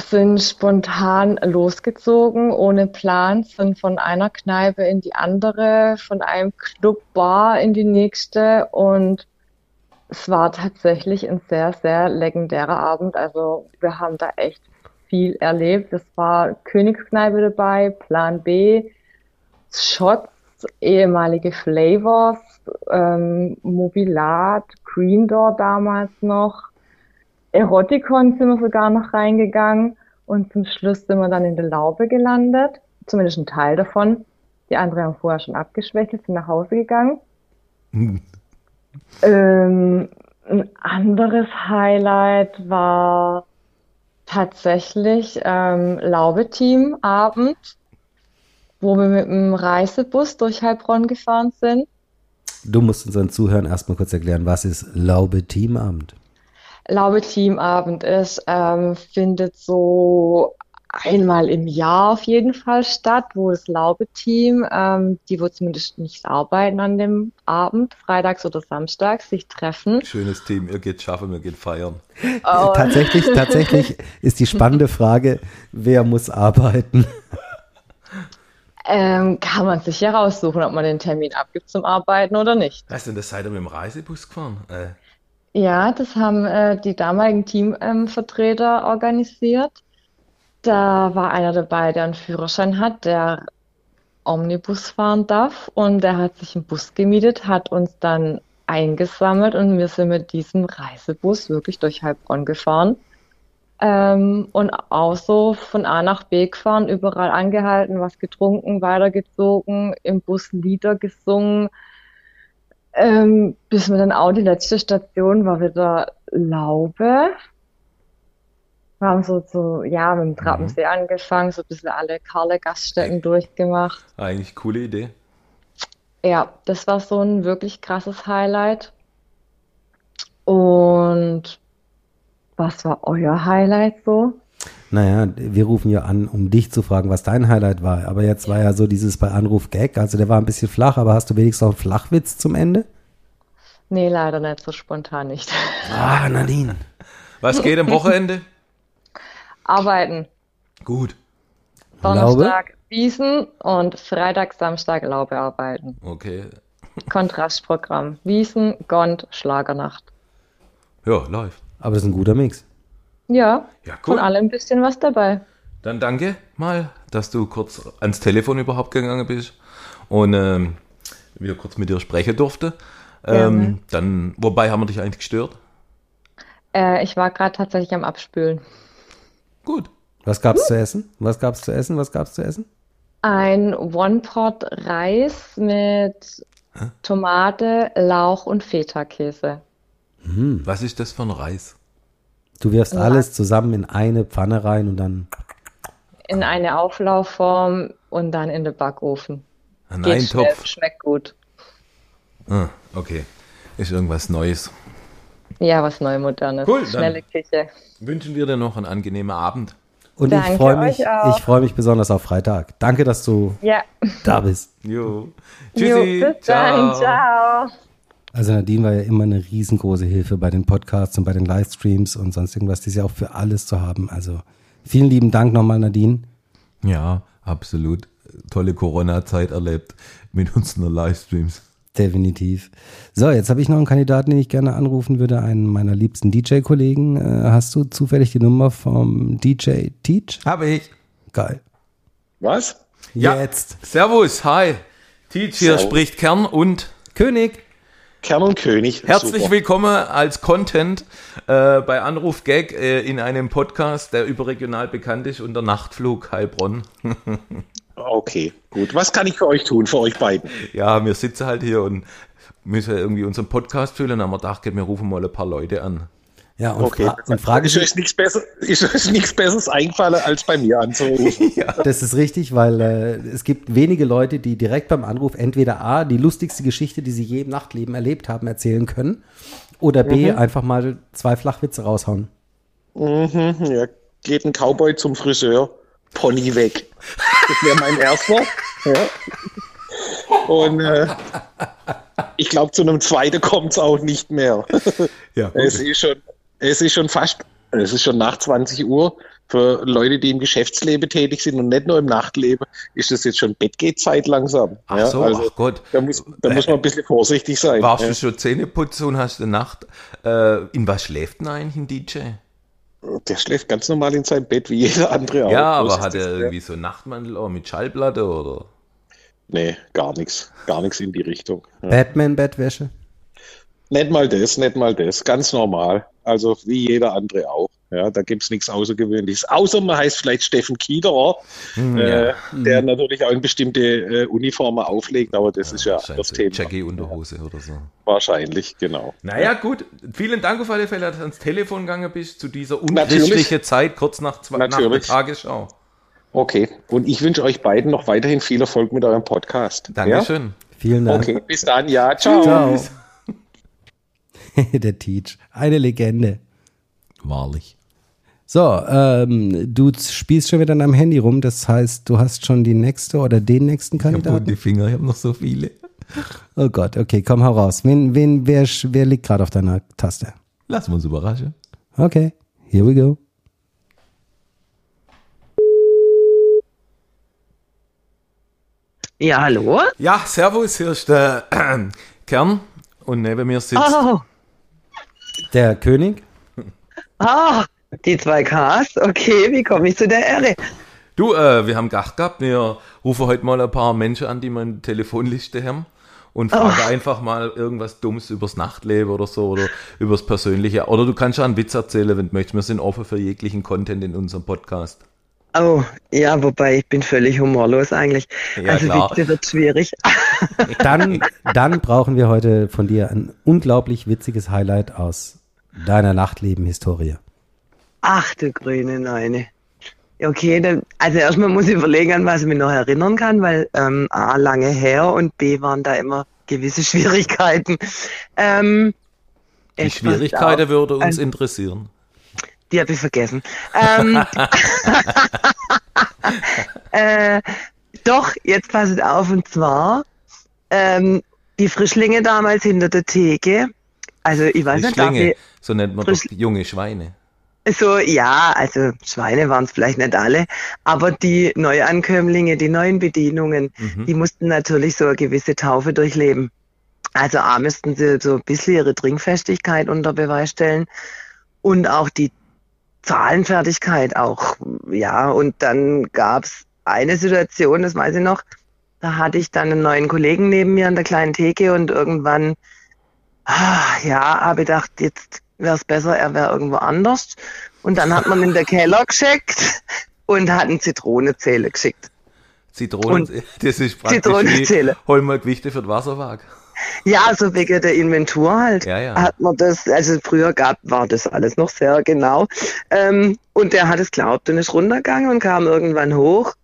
[0.00, 7.02] Sind spontan losgezogen, ohne Plan, sind von einer Kneipe in die andere, von einem Club
[7.14, 9.26] Bar in die nächste und
[10.08, 13.16] es war tatsächlich ein sehr, sehr legendärer Abend.
[13.16, 14.60] Also wir haben da echt
[15.06, 15.92] viel erlebt.
[15.92, 18.90] Es war Königskneipe dabei, Plan B,
[19.72, 22.38] Shots, ehemalige Flavors,
[22.90, 26.69] ähm, Mobilat, Green Door damals noch.
[27.52, 32.06] Erotikon sind wir sogar noch reingegangen und zum Schluss sind wir dann in der Laube
[32.06, 32.80] gelandet.
[33.06, 34.24] Zumindest ein Teil davon.
[34.68, 37.18] Die anderen haben vorher schon abgeschwächt, sind nach Hause gegangen.
[39.22, 40.08] Ähm,
[40.48, 43.46] ein anderes Highlight war
[44.26, 47.56] tatsächlich ähm, Laube-Team-Abend,
[48.80, 51.88] wo wir mit dem Reisebus durch Heilbronn gefahren sind.
[52.64, 55.42] Du musst unseren Zuhörern erstmal kurz erklären, was ist Laube
[56.86, 56.88] Teamabend?
[56.88, 60.54] Laube Teamabend ist, ähm, findet so
[60.92, 66.26] einmal im Jahr auf jeden Fall statt, wo das Laube-Team, ähm, die wo zumindest nicht
[66.26, 70.04] arbeiten an dem Abend, freitags oder samstags, sich treffen.
[70.04, 71.94] Schönes Team, ihr geht schaffen, wir gehen feiern.
[72.44, 72.72] Oh.
[72.74, 75.40] Tatsächlich, tatsächlich ist die spannende Frage,
[75.72, 77.06] wer muss arbeiten?
[78.86, 82.84] Ähm, kann man sich ja raussuchen, ob man den Termin abgibt zum Arbeiten oder nicht.
[82.88, 84.56] Was denn, das seid ihr mit dem Reisebus gefahren?
[84.68, 84.88] Äh,
[85.52, 89.82] Ja, das haben äh, die damaligen Teamvertreter organisiert.
[90.62, 93.46] Da war einer dabei, der einen Führerschein hat, der
[94.24, 99.78] Omnibus fahren darf und der hat sich einen Bus gemietet, hat uns dann eingesammelt und
[99.78, 102.96] wir sind mit diesem Reisebus wirklich durch Heilbronn gefahren.
[103.80, 110.20] Ähm, und auch so von A nach B gefahren, überall angehalten, was getrunken, weitergezogen, im
[110.20, 111.70] Bus Lieder gesungen.
[112.92, 117.30] Ähm, bis wir dann auch die letzte Station war wieder Laube.
[118.98, 123.22] Wir haben so, so, ja, mit dem Trappensee angefangen, so ein bisschen alle Karle Gaststätten
[123.22, 124.04] durchgemacht.
[124.16, 125.10] eigentlich coole Idee.
[126.22, 128.92] Ja, das war so ein wirklich krasses Highlight.
[130.44, 131.58] Und
[132.56, 134.34] was war euer Highlight so?
[134.92, 138.08] Naja, wir rufen ja an, um dich zu fragen, was dein Highlight war.
[138.08, 140.96] Aber jetzt war ja so dieses bei Anruf Gag, also der war ein bisschen flach,
[140.96, 142.84] aber hast du wenigstens noch einen Flachwitz zum Ende?
[143.88, 145.50] Nee, leider nicht so spontan nicht.
[145.92, 146.76] Ah, Nadine.
[147.40, 148.40] Was geht am Wochenende?
[149.64, 150.26] Arbeiten.
[150.84, 151.14] Gut.
[152.02, 155.96] Donnerstag Wiesen und Freitag, Samstag Laube arbeiten.
[156.02, 156.44] Okay.
[157.08, 158.18] Kontrastprogramm.
[158.24, 160.04] Wiesen, Gond, Schlagernacht.
[161.06, 161.62] Ja, läuft.
[161.78, 162.64] Aber das ist ein guter Mix.
[163.32, 164.20] Ja, Ja, von cool.
[164.20, 165.40] allem ein bisschen was dabei.
[165.82, 169.54] Dann danke mal, dass du kurz ans Telefon überhaupt gegangen bist
[170.08, 170.76] und ähm,
[171.36, 172.74] wir kurz mit dir sprechen durfte.
[173.24, 175.56] Ähm, dann, wobei haben wir dich eigentlich gestört?
[176.74, 178.60] Äh, ich war gerade tatsächlich am Abspülen.
[179.64, 179.88] Gut.
[180.24, 181.08] Was gab's zu essen?
[181.18, 181.96] Was gab's zu essen?
[181.96, 182.66] Was gab's zu essen?
[183.22, 186.44] Ein One-Pot-Reis mit
[187.02, 189.60] Tomate, Lauch und Feta-Käse.
[190.24, 191.76] Was ist das für ein Reis?
[192.60, 195.26] Du wirfst alles zusammen in eine Pfanne rein und dann.
[196.28, 199.42] In eine Auflaufform und dann in den Backofen.
[199.88, 200.66] Ein Geht schnell, Eintopf.
[200.66, 201.34] schmeckt gut.
[202.48, 203.24] Ah, okay.
[203.78, 204.70] Ist irgendwas Neues.
[205.58, 206.68] Ja, was Neumodernes.
[206.68, 207.68] Cool, dann- Schnelle Küche.
[208.00, 209.74] Wünschen wir dir noch einen angenehmen Abend.
[210.16, 212.78] Und ich Danke freue mich, ich freue mich besonders auf Freitag.
[212.78, 213.82] Danke, dass du Ja.
[214.22, 214.70] da bist.
[214.82, 214.92] Jo.
[214.92, 215.32] Jo,
[215.74, 216.24] Tschüssi.
[216.26, 216.94] bis dann.
[216.94, 217.68] Ciao.
[218.32, 222.16] Also Nadine war ja immer eine riesengroße Hilfe bei den Podcasts und bei den Livestreams
[222.16, 222.80] und sonst irgendwas.
[222.80, 224.08] Die ist ja auch für alles zu haben.
[224.08, 224.40] Also
[224.84, 226.20] vielen lieben Dank nochmal, Nadine.
[226.84, 228.08] Ja, absolut.
[228.50, 229.94] Tolle Corona-Zeit erlebt
[230.32, 231.62] mit unseren Livestreams.
[231.98, 232.70] Definitiv.
[233.14, 236.30] So, jetzt habe ich noch einen Kandidaten, den ich gerne anrufen würde, einen meiner liebsten
[236.30, 237.16] DJ-Kollegen.
[237.16, 240.38] Äh, hast du zufällig die Nummer vom DJ Teach?
[240.44, 240.90] Habe ich.
[241.32, 241.60] Geil.
[242.38, 242.76] Was?
[243.12, 243.40] Ja.
[243.40, 243.78] Jetzt.
[243.84, 244.74] Servus, hi.
[245.30, 245.82] Teach hier Servus.
[245.82, 247.64] spricht Kern und König.
[248.22, 249.04] Kern und König.
[249.06, 249.50] herzlich Super.
[249.50, 251.04] willkommen als Content
[251.46, 256.82] äh, bei Anruf Gag äh, in einem Podcast, der überregional bekannt ist unter Nachtflug Heilbronn.
[258.02, 258.94] Okay, gut.
[258.94, 260.48] Was kann ich für euch tun, für euch beiden?
[260.72, 262.04] Ja, wir sitzen halt hier und
[262.64, 264.22] müssen irgendwie unseren Podcast füllen.
[264.22, 266.08] Haben wir gedacht, wir rufen mal ein paar Leute an.
[266.60, 267.04] Ja, und, Okay.
[267.06, 270.78] fra und frage ist euch nichts besser, ist euch nichts Besseres eingefallen, als bei mir
[270.78, 271.52] anzurufen.
[271.84, 276.04] Das ist richtig, weil äh, es gibt wenige Leute, die direkt beim Anruf entweder A,
[276.04, 279.24] die lustigste Geschichte, die sie je im Nachtleben erlebt haben, erzählen können,
[279.80, 282.28] oder B, einfach mal zwei Flachwitze raushauen.
[282.94, 283.86] mhm, ja.
[284.22, 285.70] Geht ein Cowboy zum Friseur,
[286.12, 286.84] Pony weg.
[287.48, 288.42] Das wäre mein erster.
[288.84, 290.46] Ja.
[290.46, 291.06] Und äh,
[292.36, 294.66] ich glaube, zu einem zweiten kommt es auch nicht mehr.
[295.34, 296.16] Ja, Es ist schon,
[296.60, 297.38] es ist schon fast,
[297.72, 299.16] es ist schon nach 20 Uhr.
[299.48, 303.38] Für Leute, die im Geschäftsleben tätig sind und nicht nur im Nachtleben, ist das jetzt
[303.38, 304.76] schon Bettgehzeit langsam.
[304.86, 305.82] Ach so, also, ach Gott.
[305.90, 307.82] Da muss, da muss man ein bisschen vorsichtig sein.
[307.82, 308.10] Warst ja.
[308.10, 309.88] du schon Zähne putzen und hast eine Nacht.
[310.24, 312.18] Äh, in was schläft denn eigentlich ein DJ?
[313.26, 315.50] Der schläft ganz normal in seinem Bett, wie jeder andere auch.
[315.50, 318.66] Ja, aber hat er irgendwie so einen Nachtmantel auch mit Schallplatte oder?
[319.48, 320.52] Nee, gar nichts.
[320.66, 321.66] Gar nichts in die Richtung.
[321.82, 321.88] Ja.
[321.88, 322.90] Batman-Bettwäsche.
[323.88, 325.24] Nicht mal das, nicht mal das.
[325.24, 326.06] Ganz normal.
[326.30, 327.68] Also wie jeder andere auch.
[327.92, 329.44] Ja, da gibt's nichts Außergewöhnliches.
[329.48, 331.38] Außer man heißt vielleicht Steffen Kiederer,
[331.76, 336.34] äh, der natürlich auch in bestimmte äh, Uniformen auflegt, aber das ist ja das so
[336.36, 336.54] Thema.
[336.54, 337.72] Jackie-Unterhose oder so.
[338.04, 339.12] Wahrscheinlich, genau.
[339.22, 339.84] Naja, gut.
[340.12, 343.96] Vielen Dank auf alle Fälle, dass du ans Telefon gegangen bist zu dieser unchristlichen Zeit,
[343.96, 345.00] kurz nach, zwei, nach der.
[345.00, 345.66] Tagesschau.
[346.32, 346.68] Okay.
[346.86, 349.90] Und ich wünsche euch beiden noch weiterhin viel Erfolg mit eurem Podcast.
[349.94, 350.54] Dankeschön.
[350.78, 351.12] Vielen Ja?
[351.12, 351.28] Dank.
[351.28, 351.88] Okay, bis dann.
[351.88, 352.42] Ja, ciao.
[352.42, 352.78] Ciao.
[354.72, 355.38] Der Teach.
[355.50, 356.40] Eine Legende.
[357.22, 357.76] Wahrlich.
[358.46, 361.40] So, ähm, du spielst schon wieder an deinem Handy rum.
[361.40, 364.56] Das heißt, du hast schon die nächste oder den nächsten Ich habe Kandidaten?
[364.56, 365.70] Finger, ich habe noch so viele.
[366.56, 367.84] Oh Gott, okay, komm, hau raus.
[367.84, 370.32] Wen, wen, wer, wer liegt gerade auf deiner Taste?
[370.66, 371.54] Lassen wir uns überraschen.
[371.96, 372.32] Okay,
[372.64, 373.16] here we go.
[379.18, 379.80] Ja, hallo?
[379.98, 381.44] Ja, servus, hier ist der
[382.26, 382.60] Kern
[383.04, 384.20] und neben mir sitzt Oh,
[385.52, 386.22] Der König?
[387.18, 387.64] ah,
[388.04, 388.96] die zwei Ks.
[388.96, 390.54] Okay, wie komme ich zu der Ehre?
[391.16, 392.40] Du, äh, wir haben Gast gehabt.
[392.40, 395.86] Wir rufen heute mal ein paar Menschen an, die der Telefonliste haben.
[396.32, 399.66] Und frage einfach mal irgendwas Dummes übers Nachtleben oder so oder
[399.98, 400.86] übers Persönliche.
[400.86, 402.54] Oder du kannst ja einen Witz erzählen, wenn du möchtest.
[402.54, 405.04] Wir sind offen für jeglichen Content in unserem Podcast.
[405.58, 405.82] Oh,
[406.12, 408.28] ja, wobei ich bin völlig humorlos eigentlich.
[408.62, 409.10] Ja, also klar.
[409.10, 409.92] Witze wird schwierig.
[410.78, 411.20] Dann,
[411.54, 415.38] dann brauchen wir heute von dir ein unglaublich witziges Highlight aus
[415.86, 417.16] deiner Nachtleben-Historie.
[418.00, 419.46] Ach du grüne Neune.
[420.22, 423.68] Okay, dann, also erstmal muss ich überlegen, an was ich mich noch erinnern kann, weil
[423.74, 427.76] ähm, A, lange her und B, waren da immer gewisse Schwierigkeiten.
[428.36, 428.94] Ähm,
[429.78, 431.88] Die Schwierigkeiten würde uns Also- interessieren.
[432.72, 433.42] Die habe ich vergessen.
[433.74, 434.24] Ähm,
[436.92, 437.42] äh,
[438.04, 440.04] doch, jetzt passt auf, und zwar
[440.70, 441.22] ähm,
[441.58, 443.68] die Frischlinge damals hinter der Theke.
[444.22, 447.14] Also ich weiß nicht, ich, so nennt man doch Frisch- junge Schweine.
[447.68, 450.46] so, ja, also Schweine waren es vielleicht nicht alle,
[450.84, 453.72] aber die Neuankömmlinge, die neuen Bedienungen,
[454.06, 456.50] die mussten natürlich so eine gewisse Taufe durchleben.
[457.12, 460.86] Also A müssten sie so ein bisschen ihre Trinkfestigkeit unter Beweis stellen
[461.62, 462.30] und auch die
[463.02, 464.56] Zahlenfertigkeit auch,
[464.90, 465.30] ja.
[465.30, 468.42] Und dann gab's eine Situation, das weiß ich noch,
[469.00, 472.54] da hatte ich dann einen neuen Kollegen neben mir an der kleinen Theke und irgendwann,
[473.44, 477.34] ah, ja, habe ich gedacht, jetzt wäre es besser, er wäre irgendwo anders.
[477.82, 479.82] Und dann hat man in der Keller geschickt
[480.26, 482.10] und hat einen Zitronenzähler geschickt.
[482.72, 483.30] Zitronen, Und
[483.62, 484.92] das ist praktisch Zitronenzähler.
[484.92, 486.44] wie, hol mal Gewichte für den Wasserwagen.
[487.04, 488.84] Ja, so wegen der Inventur halt.
[488.84, 489.14] Ja, ja.
[489.14, 492.46] Hat man das, also früher gab, war das alles noch sehr genau.
[492.90, 496.54] Ähm, und der hat es glaubt und ist runtergegangen und kam irgendwann hoch.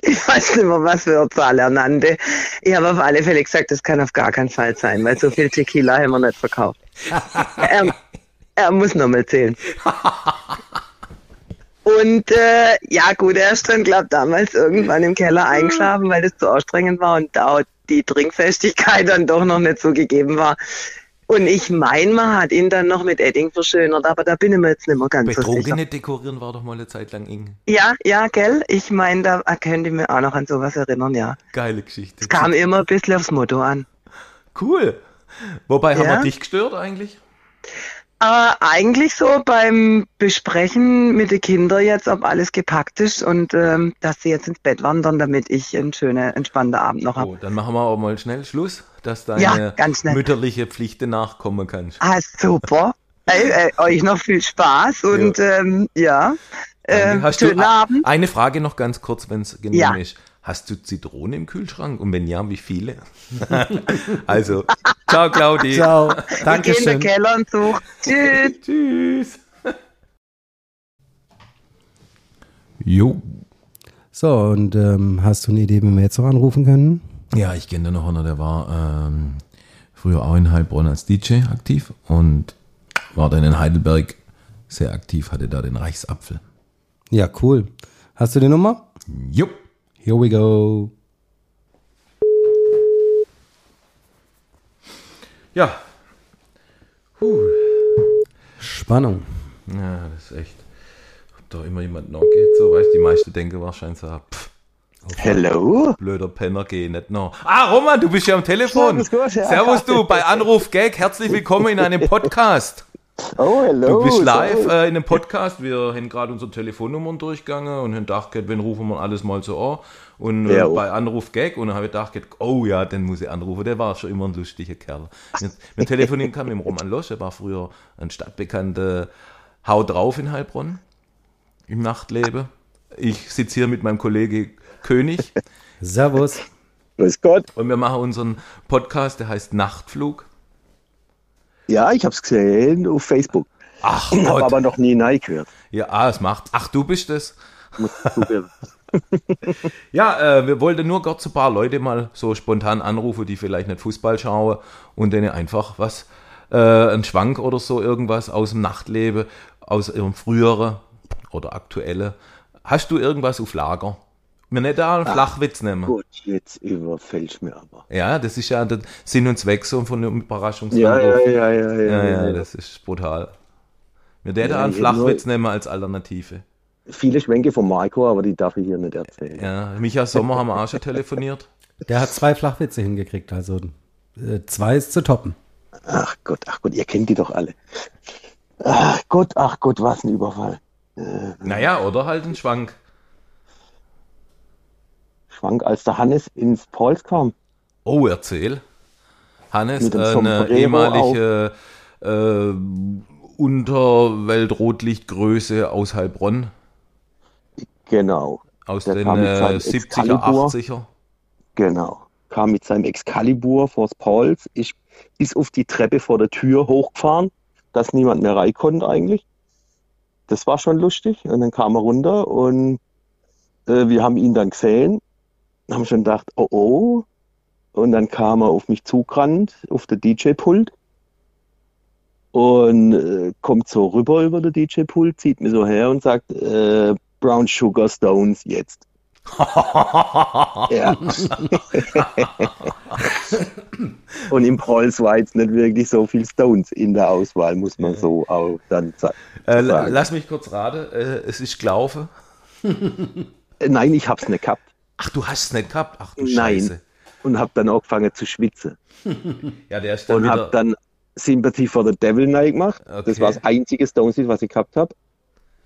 [0.00, 2.16] Ich weiß nicht mehr, was für eine Zahl er nannte.
[2.62, 5.30] Ich habe auf alle Fälle gesagt, das kann auf gar keinen Fall sein, weil so
[5.30, 6.78] viel Tequila haben wir nicht verkauft.
[7.56, 7.92] er,
[8.54, 9.56] er muss nochmal zählen.
[11.82, 16.36] Und äh, ja gut, er ist dann, glaube damals irgendwann im Keller eingeschlafen, weil das
[16.36, 20.56] zu anstrengend war und da die Trinkfestigkeit dann doch noch nicht so gegeben war.
[21.30, 24.58] Und ich meine, man hat ihn dann noch mit Edding verschönert, aber da bin ich
[24.58, 25.76] mir jetzt nicht mehr ganz so sicher.
[25.76, 27.54] Dekorieren war doch mal eine Zeit lang ing.
[27.68, 28.62] Ja, ja, gell?
[28.68, 31.36] Ich meine, da könnte ich mich auch noch an sowas erinnern, ja.
[31.52, 32.16] Geile Geschichte.
[32.20, 33.84] Es kam immer ein bisschen aufs Motto an.
[34.58, 34.98] Cool.
[35.68, 36.16] Wobei haben Ja.
[36.16, 37.18] wir dich gestört eigentlich?
[38.20, 43.94] Äh, eigentlich so beim Besprechen mit den Kindern jetzt, ob alles gepackt ist und ähm,
[44.00, 47.28] dass sie jetzt ins Bett wandern, damit ich einen schönen, entspannten Abend noch habe.
[47.28, 51.98] Oh, dann machen wir auch mal schnell Schluss, dass deine Ja, mütterliche Pflichten nachkommen kannst.
[52.00, 52.94] Ah, super.
[53.26, 56.34] Ey, ey, euch noch viel Spaß und ähm, ja,
[56.84, 58.04] äh, schönen Abend.
[58.06, 59.94] Eine Frage noch ganz kurz, wenn es genehm Ja.
[59.94, 60.16] ist.
[60.48, 62.00] Hast du Zitrone im Kühlschrank?
[62.00, 62.96] Und wenn ja, wie viele?
[64.26, 64.64] also,
[65.06, 65.74] ciao Claudi.
[65.74, 66.10] Ciao.
[66.10, 67.00] Ich gehe in den.
[67.00, 67.82] Keller und suche.
[68.00, 68.60] Tschüss.
[68.62, 69.38] Tschüss.
[72.82, 73.20] Jo.
[74.10, 77.02] So, und ähm, hast du eine Idee, wie wir jetzt noch anrufen können?
[77.34, 79.34] Ja, ich kenne da noch einer, der war ähm,
[79.92, 82.54] früher auch in Heilbronn als DJ aktiv und
[83.14, 84.14] war dann in Heidelberg
[84.66, 86.40] sehr aktiv, hatte da den Reichsapfel.
[87.10, 87.66] Ja, cool.
[88.14, 88.86] Hast du die Nummer?
[89.30, 89.50] Jupp.
[90.08, 90.90] Here we go.
[95.52, 95.82] Ja.
[97.20, 97.42] Huh.
[98.58, 99.22] Spannung.
[99.66, 100.54] Ja, das ist echt.
[101.38, 104.48] Ob da immer jemand noch geht, so, weißt die meisten denken wahrscheinlich so, pff,
[105.18, 105.94] Hello?
[105.98, 107.36] blöder Penner, geh nicht noch.
[107.44, 109.04] Ah, Roman, du bist ja am Telefon.
[109.04, 109.46] Servus, ja.
[109.46, 112.86] Servus du, bei Anruf Gag, herzlich willkommen in einem Podcast.
[113.36, 113.98] Oh, hello.
[113.98, 115.60] Du bist live äh, in einem Podcast.
[115.62, 119.58] Wir haben gerade unsere Telefonnummern durchgegangen und haben gedacht, wenn rufen wir alles mal so
[119.60, 119.78] an.
[120.18, 120.68] Und äh, Ja.
[120.68, 123.64] bei Anruf Gag und dann habe ich gedacht, oh ja, den muss ich anrufen.
[123.64, 125.08] Der war schon immer ein lustiger Kerl.
[125.40, 129.08] Wir, wir telefonieren kann mit dem Roman Losch, der war früher ein stadtbekannter
[129.66, 130.78] Hau drauf in Heilbronn
[131.66, 132.46] im Nachtleben.
[132.96, 134.50] Ich sitze hier mit meinem Kollege
[134.82, 135.32] König
[135.80, 136.40] Servus.
[136.96, 137.46] Grüß Gott.
[137.56, 140.24] und wir machen unseren Podcast, der heißt Nachtflug.
[141.68, 143.46] Ja, ich hab's gesehen auf Facebook.
[143.82, 144.42] Ach Hab Gott.
[144.42, 145.48] aber noch nie Nein gehört.
[145.70, 146.44] Ja, ah, es macht.
[146.52, 147.36] Ach, du bist es.
[149.92, 153.68] Ja, äh, wir wollten nur kurz ein paar Leute mal so spontan anrufen, die vielleicht
[153.68, 154.56] nicht Fußball schauen
[154.94, 156.06] und denen einfach was,
[156.50, 159.26] äh, ein Schwank oder so, irgendwas aus dem Nachtleben,
[159.60, 160.76] aus ihrem früheren
[161.30, 162.14] oder aktuellen.
[162.64, 163.98] Hast du irgendwas auf Lager?
[164.50, 165.84] Wir nicht da einen Flachwitz nehmen.
[165.84, 167.84] Gut, jetzt überfällst mir aber.
[167.90, 171.26] Ja, das ist ja der Sinn und Zweck so von einem Ja, Überraschungsanruf.
[171.26, 171.72] ja, ja, ja, ja.
[171.72, 172.32] ja, ja, ja.
[172.32, 173.32] das ist brutal.
[174.24, 176.42] Wir täten Ja, einen Flachwitz nehmen als Alternative.
[176.90, 179.38] Viele Schwänke von Marco, aber die darf ich hier nicht erzählen.
[179.40, 181.48] Ja, Micha Sommer haben wir auch schon telefoniert.
[181.88, 183.56] Der hat zwei Flachwitze hingekriegt, also
[184.16, 185.34] äh, zwei ist zu toppen.
[185.86, 187.54] Ach Gott, ach Gott, ihr kennt die doch alle.
[188.64, 190.58] Ach Gott, ach Gott, was ein Überfall.
[191.42, 192.74] Naja, oder halt ein Schwank.
[195.38, 197.32] Schwank, als der Hannes ins Pauls kam.
[197.84, 198.60] Oh, erzähl.
[199.52, 201.52] Hannes, äh, eine ehemalige
[202.00, 202.52] äh,
[203.36, 206.50] Unterwelt-Rotlichtgröße aus Heilbronn,
[207.90, 210.46] Genau, aus Der den äh, seinem 70er, Excalibur.
[210.48, 210.80] 80er.
[211.54, 212.02] genau.
[212.28, 214.72] Kam mit seinem Excalibur vors Pauls, ist
[215.16, 217.30] bis auf die Treppe vor der Tür hochgefahren,
[217.72, 219.24] dass niemand mehr rein konnte eigentlich.
[220.26, 221.24] Das war schon lustig.
[221.24, 222.78] Und dann kam er runter und
[223.66, 225.00] äh, wir haben ihn dann gesehen,
[225.70, 227.04] haben schon gedacht, oh oh.
[227.72, 230.72] Und dann kam er auf mich zugerannt, auf der DJ-Pult.
[232.32, 236.94] Und äh, kommt so rüber über der DJ-Pult, zieht mir so her und sagt, äh,
[237.20, 238.88] Brown Sugar Stones jetzt.
[240.70, 240.96] Ja.
[244.30, 247.94] und im Pauls war jetzt nicht wirklich so viel Stones in der Auswahl, muss man
[247.94, 249.14] so auch dann sagen.
[249.46, 249.92] Äh, sagen.
[249.92, 252.08] lass mich kurz raten, äh, es ist gelaufen.
[253.60, 254.62] Äh, Nein, ich hab's nicht gehabt.
[254.98, 255.96] Ach, du hast es nicht gehabt.
[256.00, 256.60] Ach du Nein.
[256.60, 256.80] Scheiße.
[257.22, 258.76] Und hab dann angefangen zu schwitzen.
[259.70, 260.32] Ja, der ist dann Und wieder.
[260.32, 260.74] hab dann
[261.16, 262.82] Sympathy for the Devil neu gemacht.
[262.86, 263.02] Okay.
[263.06, 264.94] Das war das einzige Stones, was ich gehabt habe.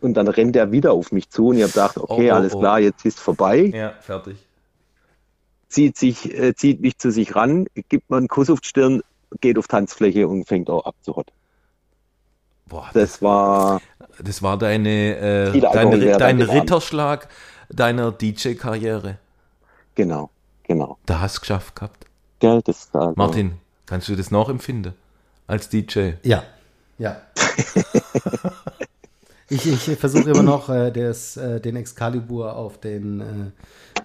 [0.01, 2.37] und dann rennt er wieder auf mich zu und ich habe gedacht, okay, Oh, oh,
[2.37, 2.61] alles oh.
[2.61, 3.71] klar, jetzt ist vorbei.
[3.75, 4.37] Ja, fertig.
[5.69, 9.03] Zieht sich, äh, zieht mich zu sich ran, gibt mir einen Kuss auf die Stirn,
[9.41, 11.33] geht auf Tanzfläche und fängt auch abzurotten.
[12.67, 13.81] Boah, das, Das war,
[14.19, 16.43] das war deine, äh, Alkohol dein.
[16.43, 17.29] Ritterschlag
[17.73, 19.19] deiner DJ-Karriere.
[19.95, 20.31] genau,
[20.65, 20.99] genau.
[21.07, 22.07] Da hast du geschafft gehabt.
[22.39, 23.53] Gell, das war, Martin,
[23.87, 24.95] kannst du das nachempfinden?
[25.47, 26.13] Als DJ?
[26.23, 26.45] Ja,
[26.99, 27.21] ja.
[29.49, 33.51] ich ich versuche immer noch äh, des, äh, den Excalibur auf den äh,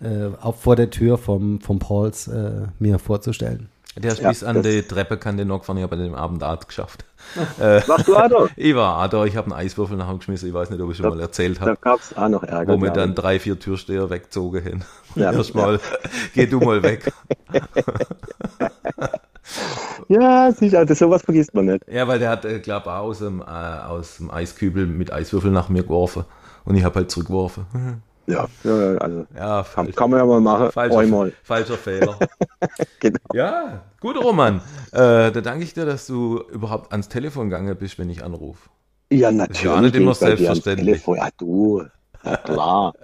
[0.02, 3.70] äh, auf, vor der Tür vom, vom Pauls äh, mir vorzustellen.
[4.00, 6.60] Der ist Ja, bis an die Treppenkante noch gefahren, ich habe an dem Abend auch
[6.60, 7.04] geschafft.
[7.58, 8.48] Warst du auch da?
[8.56, 10.98] Ich war auch da, ich habe einen Eiswürfel nachher geschmissen, ich weiß nicht, ob ich
[10.98, 11.78] schon mal erzählt Da habe.
[11.82, 12.74] gab es auch noch Ärger.
[12.74, 13.16] Wo mir dann ich.
[13.16, 14.84] drei, vier Türsteher wegzogen hin.
[15.16, 15.80] Ja, Erstmal,
[16.34, 17.12] geh du mal weg.
[20.10, 21.84] Ja, sicher, das, sowas vergisst man nicht.
[21.90, 25.52] Ja, weil der hat, äh, glaube auch aus dem, äh, aus dem Eiskübel mit Eiswürfel
[25.52, 26.24] nach mir geworfen.
[26.66, 27.66] Und ich habe halt zurückgeworfen.
[28.28, 30.72] Ja, ja also Ja, kann, falsch, kann man ja mal machen.
[30.72, 31.34] falscher, Einmal.
[31.44, 32.18] falscher Fehler.
[33.00, 33.20] Genau.
[33.34, 34.62] Ja, gut, Roman.
[34.92, 38.70] Äh, da danke ich dir, dass du überhaupt ans Telefon gegangen bist, wenn ich anrufe.
[39.12, 39.64] Ja, ist natürlich.
[39.64, 41.06] ja auch nicht immer selbstverständlich.
[41.08, 41.84] Ja, du.
[42.24, 42.94] Ja, klar.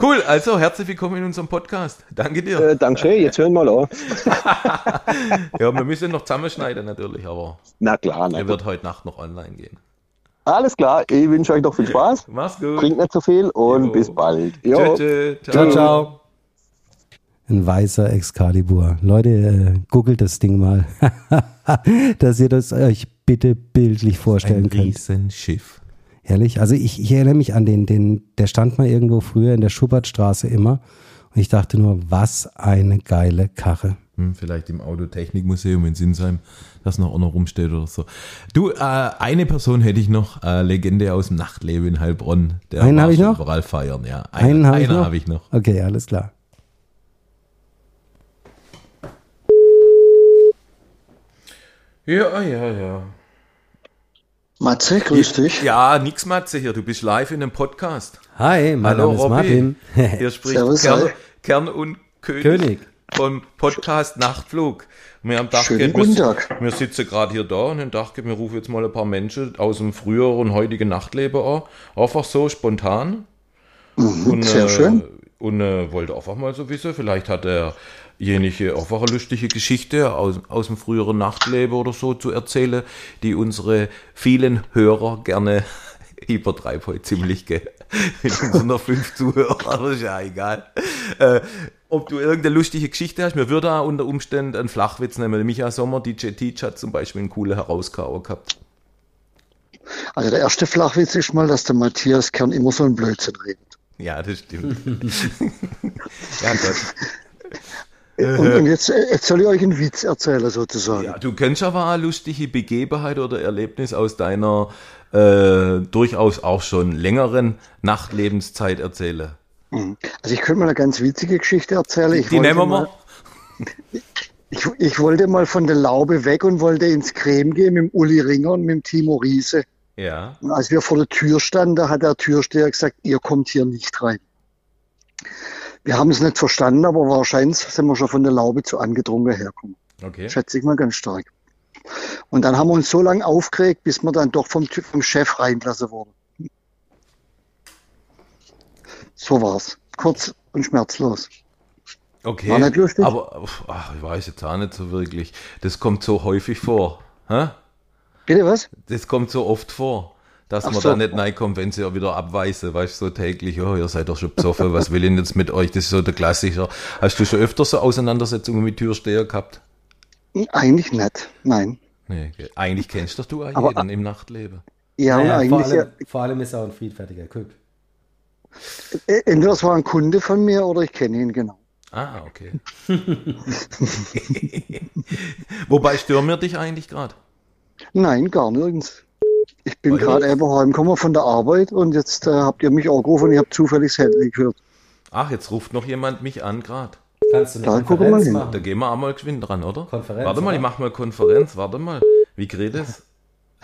[0.00, 2.04] Cool, also herzlich willkommen in unserem Podcast.
[2.10, 2.60] Danke dir.
[2.60, 5.50] äh, Dankeschön, jetzt hören wir mal an.
[5.58, 9.18] Ja, wir müssen noch zusammenschneiden natürlich, aber Na klar, na er wird heute Nacht noch
[9.18, 9.78] online gehen.
[10.44, 12.26] Alles klar, ich wünsche euch noch viel Spaß.
[12.28, 12.78] Mach's gut.
[12.80, 13.92] Trinkt nicht so viel und Jo.
[13.92, 14.54] bis bald.
[14.64, 14.96] Jo.
[14.96, 15.50] Tschö, tschö.
[15.52, 16.20] Ciao, ciao.
[17.48, 18.96] Ein weißer Excalibur.
[19.02, 20.84] Leute, äh, googelt das Ding mal,
[22.18, 24.84] dass ihr das euch bitte bildlich vorstellen Ein könnt.
[24.84, 25.80] Riesenschiff.
[26.24, 26.60] Ehrlich?
[26.60, 29.68] Also ich, ich erinnere mich an den, den, der stand mal irgendwo früher in der
[29.68, 30.80] Schubertstraße immer.
[31.34, 33.96] Und ich dachte nur, was eine geile Karre.
[34.16, 36.40] Hm, vielleicht im Autotechnikmuseum in Sinsheim,
[36.84, 38.04] das noch auch noch rumsteht oder so.
[38.52, 42.60] Du, äh, eine Person hätte ich noch, äh, Legende aus dem Nachtleben in Heilbronn.
[42.70, 43.40] Der Einen war hab ich noch?
[43.40, 44.24] Überall feiern, ja.
[44.32, 45.50] Einen habe ich, hab ich noch.
[45.50, 46.32] Okay, alles klar.
[52.04, 53.02] Ja, ja, ja.
[54.58, 55.62] Matze, grüß dich.
[55.62, 58.20] Ja, nix Matze hier, du bist live in einem Podcast.
[58.36, 59.34] Hi, mein Hallo Name ist Robby.
[59.34, 59.76] Martin.
[60.18, 61.10] Hier spricht Servus, Kern.
[61.42, 62.80] Kern und König, König.
[63.14, 64.86] Vom Podcast Nachtflug.
[65.22, 66.56] Wir haben gedacht, Schönen wir, guten Tag.
[66.60, 69.56] wir sitzen gerade hier da und haben gedacht, wir rufen jetzt mal ein paar Menschen
[69.58, 71.62] aus dem früheren und heutigen Nachtleben an.
[71.94, 73.26] Einfach so spontan.
[73.96, 75.02] und, Mhm, sehr äh, schön.
[75.38, 80.40] Und äh, wollte einfach mal so wissen, vielleicht hat derjenige einfach eine lustige Geschichte aus,
[80.48, 82.82] aus dem früheren Nachtleben oder so zu erzählen,
[83.22, 85.64] die unsere vielen Hörer gerne
[86.28, 87.68] übertreibe heute ziemlich, gell?
[88.22, 90.66] Mit unseren fünf Zuhörern, aber ist ja egal.
[91.18, 91.40] Äh,
[91.92, 95.44] ob du irgendeine lustige Geschichte hast, mir würde auch unter Umständen einen Flachwitz nehmen.
[95.44, 98.56] Michael Sommer, DJ Teach, hat zum Beispiel einen coolen Herauskauer gehabt.
[100.14, 103.58] Also der erste Flachwitz ist mal, dass der Matthias Kern immer so ein Blödsinn redet.
[103.98, 104.78] Ja, das stimmt.
[106.42, 108.38] ja, Gott.
[108.38, 111.04] Und, und jetzt, äh, jetzt soll ich euch einen Witz erzählen sozusagen.
[111.04, 114.70] Ja, du kennst aber eine lustige Begebenheit oder Erlebnis aus deiner
[115.12, 119.32] äh, durchaus auch schon längeren Nachtlebenszeit erzählen.
[120.22, 122.12] Also ich könnte mal eine ganz witzige Geschichte erzählen.
[122.12, 122.88] Ich Die wollte nehmen mal,
[123.58, 124.00] wir.
[124.54, 127.90] Ich, ich wollte mal von der Laube weg und wollte ins Creme gehen mit dem
[127.94, 129.64] Uli Ringer und mit dem Timo Riese.
[129.96, 130.36] Ja.
[130.42, 133.64] Und als wir vor der Tür standen, da hat der Türsteher gesagt, ihr kommt hier
[133.64, 134.18] nicht rein.
[135.84, 139.34] Wir haben es nicht verstanden, aber wahrscheinlich sind wir schon von der Laube zu angetrunken
[139.34, 139.76] herkommen.
[140.02, 140.28] Okay.
[140.28, 141.24] Schätze ich mal ganz stark.
[142.28, 145.38] Und dann haben wir uns so lange aufgeregt, bis wir dann doch vom, vom Chef
[145.38, 146.12] reingelassen wurden.
[149.22, 149.78] So war's.
[149.96, 151.28] Kurz und schmerzlos.
[152.24, 152.48] Okay.
[152.50, 153.04] War nicht lustig?
[153.04, 155.32] Aber ach, ich weiß jetzt auch nicht so wirklich.
[155.60, 157.00] Das kommt so häufig vor.
[157.28, 157.48] Hä?
[158.26, 158.68] Bitte was?
[158.88, 160.16] Das kommt so oft vor,
[160.48, 160.88] dass Ach man so.
[160.90, 164.08] da nicht reinkommt, wenn sie ja wieder abweisen, weißt du, so täglich, oh, ihr seid
[164.08, 165.70] doch schon besoffen, was will ich denn jetzt mit euch?
[165.70, 166.68] Das ist so der Klassiker.
[167.00, 169.60] Hast du schon öfter so Auseinandersetzungen mit Türsteher gehabt?
[170.50, 171.28] Eigentlich nicht.
[171.44, 171.78] Nein.
[172.08, 174.62] Nee, eigentlich kennst doch du auch Aber- jeden im Nachtleben.
[174.98, 177.50] Ja, Naja, vor, eigentlich, ja, allem, vor allem ist er auch ein friedfertiger Typ.
[179.06, 181.58] Äh, entweder es war ein Kunde von mir oder ich kenne ihn genau.
[181.90, 182.52] Ah, okay.
[185.68, 187.14] Wobei stören wir dich eigentlich gerade?
[187.92, 189.02] Nein, gar nirgends.
[189.64, 193.26] Ich bin gerade eben heimgekommen von der Arbeit und jetzt äh, habt ihr mich angerufen
[193.26, 194.56] und ich habe zufällig das Handy gehört.
[195.10, 196.96] Ach, jetzt ruft noch jemand mich an gerade.
[197.30, 198.34] Kannst du eine Da gucken wir mal Konferenz hin.
[198.34, 198.62] Da machen?
[198.62, 199.86] gehen wir einmal geschwind dran, oder?
[199.90, 200.56] Konferenz, Warte mal, oder?
[200.56, 201.56] ich mach mal Konferenz.
[201.56, 202.00] Warte mal.
[202.36, 203.02] Wie geht es?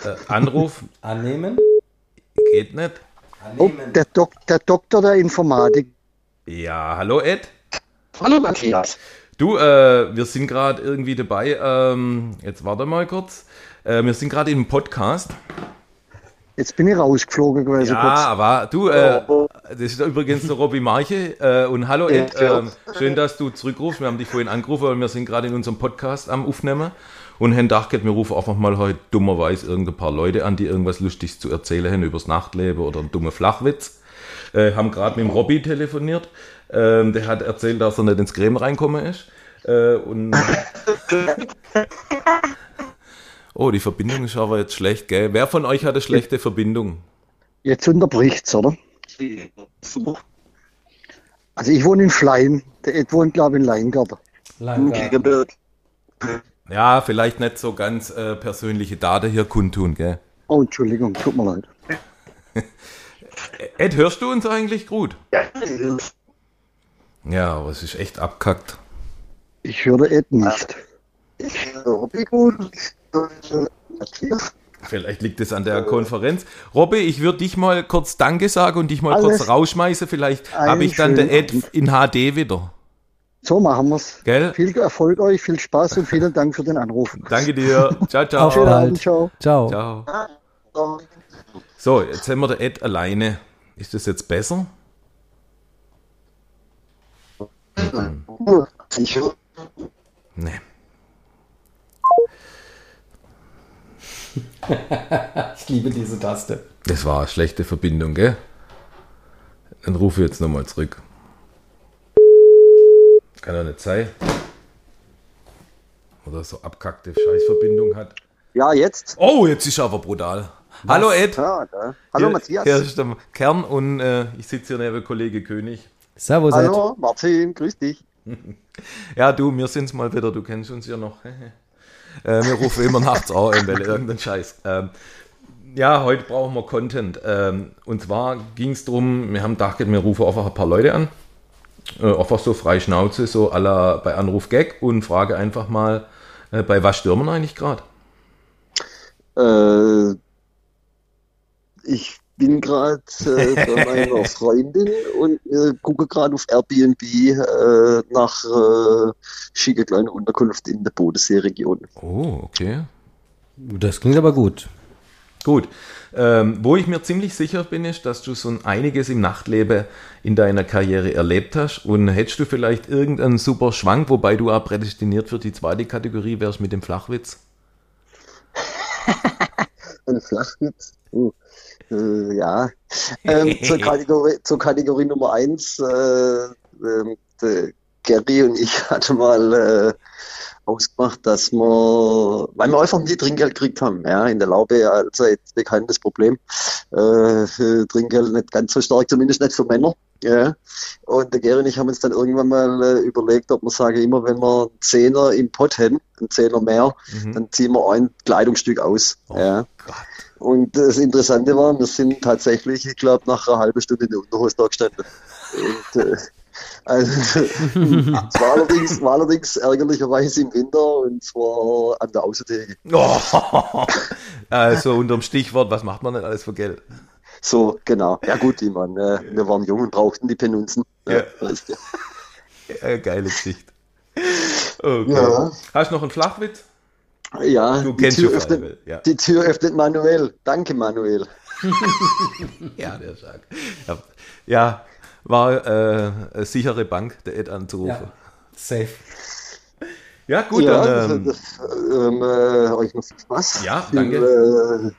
[0.04, 1.58] Äh, Anruf Annehmen?
[2.52, 2.92] geht nicht.
[3.56, 5.88] Oh, der, Dok der Doktor der Informatik.
[6.46, 7.48] Ja, hallo Ed.
[8.20, 8.98] Hallo Matthias.
[9.36, 11.56] Du, äh, wir sind gerade irgendwie dabei.
[11.60, 13.46] Ähm, jetzt warte mal kurz.
[13.84, 15.30] Äh, wir sind gerade im Podcast.
[16.56, 18.20] Jetzt bin ich rausgeflogen gewesen Ja, kurz.
[18.20, 19.22] aber du, äh,
[19.70, 21.36] das ist übrigens der Robby Marche.
[21.38, 22.58] Äh, und hallo Ed, Ja.
[22.58, 24.00] ähm, schön, dass du zurückrufst.
[24.00, 26.90] Wir haben dich vorhin angerufen, weil wir sind gerade in unserem Podcast am Aufnehmen.
[27.38, 31.00] Und haben gedacht, wir rufen einfach mal heute dummerweise irgendein paar Leute an, die irgendwas
[31.00, 34.00] Lustiges zu erzählen haben übers Nachtleben oder einen dummen Flachwitz.
[34.52, 36.28] Äh, haben gerade mit dem Robby telefoniert.
[36.70, 39.26] Ähm, der hat erzählt, dass er nicht ins Creme reinkommen ist.
[39.64, 40.34] Äh, und
[43.54, 45.32] oh, die Verbindung ist aber jetzt schlecht, gell?
[45.32, 46.98] Wer von euch hat eine schlechte Verbindung?
[47.62, 48.76] Jetzt unterbricht's, oder?
[49.82, 50.18] Super.
[51.54, 52.62] Also ich wohne in Flein.
[52.84, 54.18] Der Ed wohnt, glaube ich, in Leingarten.
[54.92, 55.48] Gegenberg.
[56.70, 60.18] Ja, vielleicht nicht so ganz äh, persönliche Daten hier kundtun, gell?
[60.48, 61.64] Oh, Entschuldigung, tut mir leid.
[63.78, 65.16] Ed, hörst du uns eigentlich gut?
[65.32, 65.42] Ja,
[67.24, 68.78] Ja, aber es ist echt abkackt.
[69.62, 70.76] Ich höre Ed nicht.
[71.84, 72.54] Hobby gut.
[74.82, 76.46] Vielleicht liegt es an der Konferenz.
[76.74, 79.38] Robby, ich würde dich mal kurz Danke sagen und dich mal Alles.
[79.38, 80.08] kurz rausschmeißen.
[80.08, 82.72] Vielleicht habe ich dann den Ed in HD wieder.
[83.42, 84.20] So machen wir's.
[84.24, 84.52] Gell?
[84.52, 87.16] Viel Erfolg euch, viel Spaß und vielen Dank für den Anruf.
[87.28, 87.96] Danke dir.
[88.08, 88.46] Ciao, ciao.
[88.48, 88.68] Auf Schönen.
[88.68, 89.30] Abend, ciao.
[89.40, 89.68] Ciao.
[89.68, 90.04] Ciao.
[91.76, 93.38] So, jetzt haben wir den Ed alleine.
[93.76, 94.66] Ist das jetzt besser?
[98.98, 99.34] Ich höre
[100.36, 100.60] Nee.
[105.56, 106.64] Ich liebe diese Taste.
[106.84, 108.36] Das war eine schlechte Verbindung, gell?
[109.84, 111.02] Dann rufe ich jetzt nochmal zurück.
[113.48, 114.06] Kann doch nicht sein.
[116.26, 118.14] Oder so abkackte Scheißverbindung hat.
[118.52, 119.16] Ja, jetzt.
[119.18, 120.50] Oh, jetzt ist aber brutal.
[120.86, 121.38] Hallo Ed.
[121.38, 121.66] Ja.
[121.70, 122.64] Hallo hier, Matthias.
[122.64, 125.88] Hier ist der Kern und äh, ich sitze hier neben Kollege König.
[126.14, 126.66] Servus, Ed.
[126.66, 128.04] Hallo Martin, grüß dich.
[129.16, 131.24] Ja, du, wir sind's mal wieder, du kennst uns ja noch.
[132.24, 134.56] äh, wir rufen immer nachts an, weil irgendein Scheiß.
[134.66, 134.90] Ähm,
[135.74, 137.18] ja, heute brauchen wir Content.
[137.24, 140.92] Ähm, und zwar ging es darum, wir haben gedacht, wir rufen einfach ein paar Leute
[140.92, 141.08] an.
[142.00, 146.06] Äh, einfach so frei Schnauze, so aller bei Anruf Gag und frage einfach mal,
[146.50, 147.82] äh, bei was stürmen wir eigentlich gerade?
[149.36, 150.16] Äh,
[151.84, 154.88] ich bin gerade äh, bei meiner Freundin
[155.20, 159.12] und äh, gucke gerade auf Airbnb äh, nach äh,
[159.52, 161.80] schicke kleine Unterkunft in der Bodenseeregion.
[162.00, 162.84] Oh, okay.
[163.56, 164.68] Das klingt aber gut.
[165.48, 165.66] Gut.
[166.14, 169.86] Ähm, wo ich mir ziemlich sicher bin, ist, dass du so ein einiges im Nachtleben
[170.22, 171.86] in deiner Karriere erlebt hast.
[171.86, 176.38] Und hättest du vielleicht irgendeinen super Schwank, wobei du auch prädestiniert für die zweite Kategorie
[176.38, 177.38] wärst mit dem Flachwitz?
[180.06, 180.92] Ein Flachwitz.
[181.12, 181.32] Oh.
[181.90, 182.68] Äh, ja.
[183.24, 185.78] Ähm, zur, Kategorie, zur Kategorie Nummer eins.
[185.78, 186.48] Äh,
[187.40, 187.72] der
[188.02, 189.94] Gary und ich hatten mal äh,
[190.68, 195.40] ausgemacht, dass wir, weil wir einfach nie Trinkgeld gekriegt haben, ja, in der Laube allzeit
[195.54, 196.38] bekanntes Problem.
[196.92, 197.46] Äh,
[197.86, 199.94] Trinkgeld nicht ganz so stark, zumindest nicht für Männer.
[200.22, 200.54] Ja.
[201.06, 204.02] Und der Gary und ich haben uns dann irgendwann mal äh, überlegt, ob wir sagen,
[204.02, 206.94] immer wenn wir einen Zehner im Pott hätten, einen Zehner mehr,
[207.24, 207.32] Mhm.
[207.32, 209.16] dann ziehen wir ein Kleidungsstück aus.
[209.28, 209.64] Oh ja.
[209.86, 209.94] Gott.
[210.38, 214.20] Und das Interessante war, wir sind tatsächlich, ich glaube, nach einer halben Stunde in der
[214.20, 215.04] Unterhose da gestanden.
[215.94, 216.16] Und, äh,
[216.84, 217.36] also, es
[218.40, 222.76] war allerdings, war allerdings ärgerlicherweise im Winter und zwar an der Außentheke.
[222.92, 223.86] Oh.
[224.50, 226.80] Also unterm Stichwort, was macht man denn alles für Geld?
[227.42, 228.18] So, genau.
[228.24, 230.84] Ja gut, ich meine, äh, wir waren jung und brauchten die Penunzen.
[231.06, 231.24] Ja.
[231.40, 231.74] weißt du.
[232.82, 233.72] Äh, geile Geschichte.
[234.82, 235.10] Okay.
[235.10, 235.50] Ja.
[235.72, 236.64] Hast du noch einen Flachwitz?
[237.40, 238.98] ja Du die, kennst Tür schon öffnet, ja.
[238.98, 240.34] die Tür öffnet Manuel.
[240.44, 241.26] Danke, Manuel.
[242.76, 243.46] Ja, der sagt.
[243.86, 243.98] Ja,
[244.46, 244.84] ja
[245.28, 248.08] war äh, eine sichere Bank, der Ed anzurufen.
[248.56, 248.88] Safe.
[250.26, 251.10] Ja, gut, ja, dann.
[251.10, 251.38] Ähm, das,
[251.90, 253.64] ähm, äh, euch noch viel Spaß.
[253.64, 254.16] Ja, viel, danke.
[254.16, 254.90] Äh,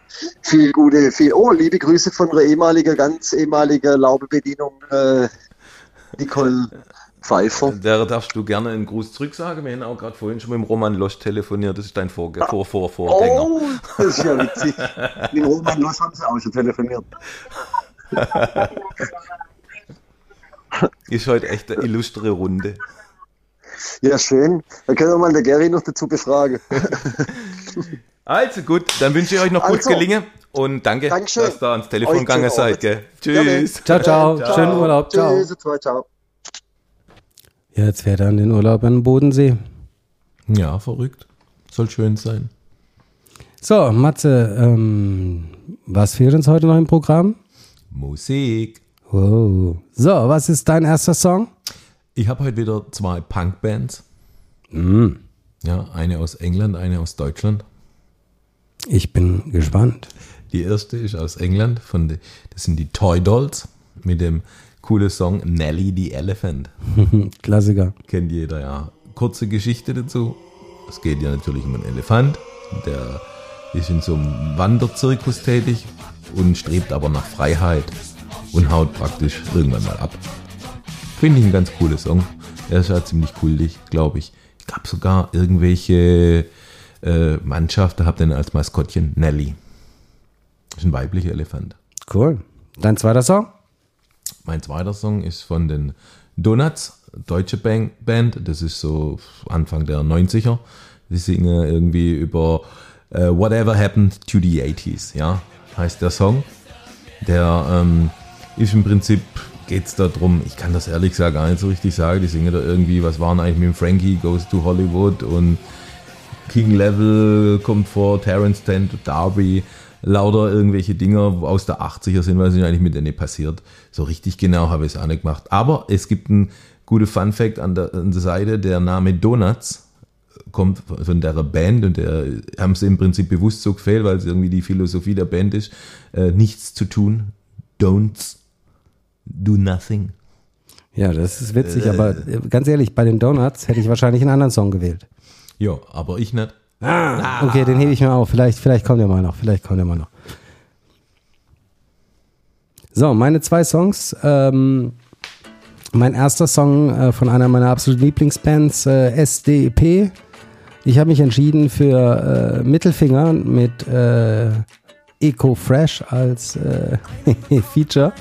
[0.42, 5.28] viel gute, viel, oh, liebe Grüße von einer ehemaligen, ganz ehemaligen Laubebedienung, äh,
[6.18, 6.68] Nicole
[7.22, 7.74] Pfeiffer.
[7.74, 9.64] der darfst du gerne einen Gruß zurück sagen.
[9.66, 11.78] Wir haben auch gerade vorhin schon mit dem Roman Losch telefoniert.
[11.78, 13.44] Das ist dein Vorge Vor Vor Vorgänger.
[13.44, 13.62] Oh,
[13.98, 14.74] das ist ja witzig.
[15.34, 17.06] Mit Roman Loss haben sie auch schon telefoniert.
[21.10, 22.76] Ist heute echt eine illustre Runde.
[24.02, 24.64] Ja, schön.
[24.88, 26.60] Dann können wir mal den Gary noch dazu befragen.
[28.30, 29.98] Also gut, dann wünsche ich euch noch gutes Also.
[29.98, 31.46] Gelingen und danke, Dankeschön.
[31.46, 32.80] dass ihr ans Telefon Euch gegangen seid.
[32.80, 33.04] Gell?
[33.20, 33.84] Tschüss.
[33.84, 34.54] Ciao, ciao.
[34.54, 35.12] Schönen Urlaub.
[35.12, 35.36] Ciao.
[35.36, 36.06] Tschüss, ciao, ciao.
[37.74, 39.56] Ja, jetzt fährt er an den Urlaub an den Bodensee.
[40.48, 41.26] Ja, verrückt.
[41.72, 42.52] Soll schön sein.
[43.62, 45.46] So, Matze, ähm,
[45.88, 47.34] was fehlt uns heute noch im Programm?
[47.90, 48.80] Musik.
[49.12, 49.78] Wow.
[49.94, 51.48] So, was ist dein erster Song?
[52.14, 54.04] Ich habe heute wieder zwei Punkbands.
[54.72, 55.08] Mm,
[55.64, 57.66] Ja, eine aus England, eine aus Deutschland.
[58.88, 60.08] ich bin gespannt.
[60.54, 62.18] Die erste ist aus England, von de,
[62.52, 63.68] das sind die Toy Dolls
[64.04, 64.42] mit dem
[64.82, 66.70] coolen Song Nelly the Elephant.
[67.42, 67.94] Klassiker.
[68.08, 68.92] Kennt jeder, ja.
[69.16, 70.36] Kurze Geschichte dazu.
[70.88, 72.40] Es geht ja natürlich um einen Elefant,
[72.86, 73.22] der
[73.74, 75.86] ist in so einem Wanderzirkus tätig
[76.36, 77.84] und strebt aber nach Freiheit
[78.54, 80.12] und haut praktisch irgendwann mal ab.
[81.20, 82.24] Finde ich ein ganz cooler Song.
[82.70, 84.32] Er ist ja ziemlich kultig, glaube ich.
[84.60, 86.46] Ich glaube sogar irgendwelche
[87.02, 89.56] äh, Mannschaften habt den als Maskottchen Nelly.
[90.78, 91.76] Ist ein weiblicher Elefant.
[92.14, 92.40] Cool.
[92.80, 93.48] Dein zweiter Song?
[94.46, 95.94] Mein zweiter Song ist von den
[96.38, 98.40] Donuts, deutsche Band.
[98.48, 100.60] Das ist so Anfang der 90er.
[101.10, 102.62] Die singen irgendwie über
[103.10, 105.42] äh, Whatever Happened to the 80s, ja,
[105.76, 106.44] heißt der Song.
[107.28, 108.12] Der ähm,
[108.60, 109.22] ist im Prinzip,
[109.68, 112.22] geht es darum, ich kann das ehrlich gesagt gar nicht so richtig sagen.
[112.22, 115.58] Die singen da irgendwie, was waren eigentlich mit dem Frankie Goes to Hollywood und
[116.50, 119.64] King Level kommt vor, Terence Stamp, Darby,
[120.02, 123.62] lauter irgendwelche Dinger aus der 80er sind, was ist eigentlich mit denen passiert.
[123.92, 125.52] So richtig genau habe ich es auch nicht gemacht.
[125.52, 126.52] Aber es gibt einen
[126.86, 129.86] guten Fun Fact an der, an der Seite, der Name Donuts
[130.52, 132.26] kommt von der Band und der
[132.58, 135.72] haben sie im Prinzip bewusst so gefehlt, weil es irgendwie die Philosophie der Band ist,
[136.14, 137.34] äh, nichts zu tun,
[137.80, 138.38] don'ts,
[139.30, 140.12] do nothing.
[140.96, 144.32] Ja, das ist witzig, aber äh, ganz ehrlich, bei den Donuts hätte ich wahrscheinlich einen
[144.32, 145.08] anderen Song gewählt.
[145.58, 146.54] Ja, aber ich nicht.
[146.82, 148.30] Ah, okay, den hebe ich mir auf.
[148.30, 149.36] Vielleicht, vielleicht kommt er mal noch.
[149.36, 150.10] Vielleicht kommt er mal noch.
[152.94, 154.16] So, meine zwei Songs.
[154.24, 154.94] Ähm,
[155.92, 160.12] mein erster Song äh, von einer meiner absoluten Lieblingsbands, äh, SDP.
[160.86, 164.50] Ich habe mich entschieden für äh, Mittelfinger mit äh,
[165.20, 166.98] Eco Fresh als äh,
[167.74, 168.14] Feature.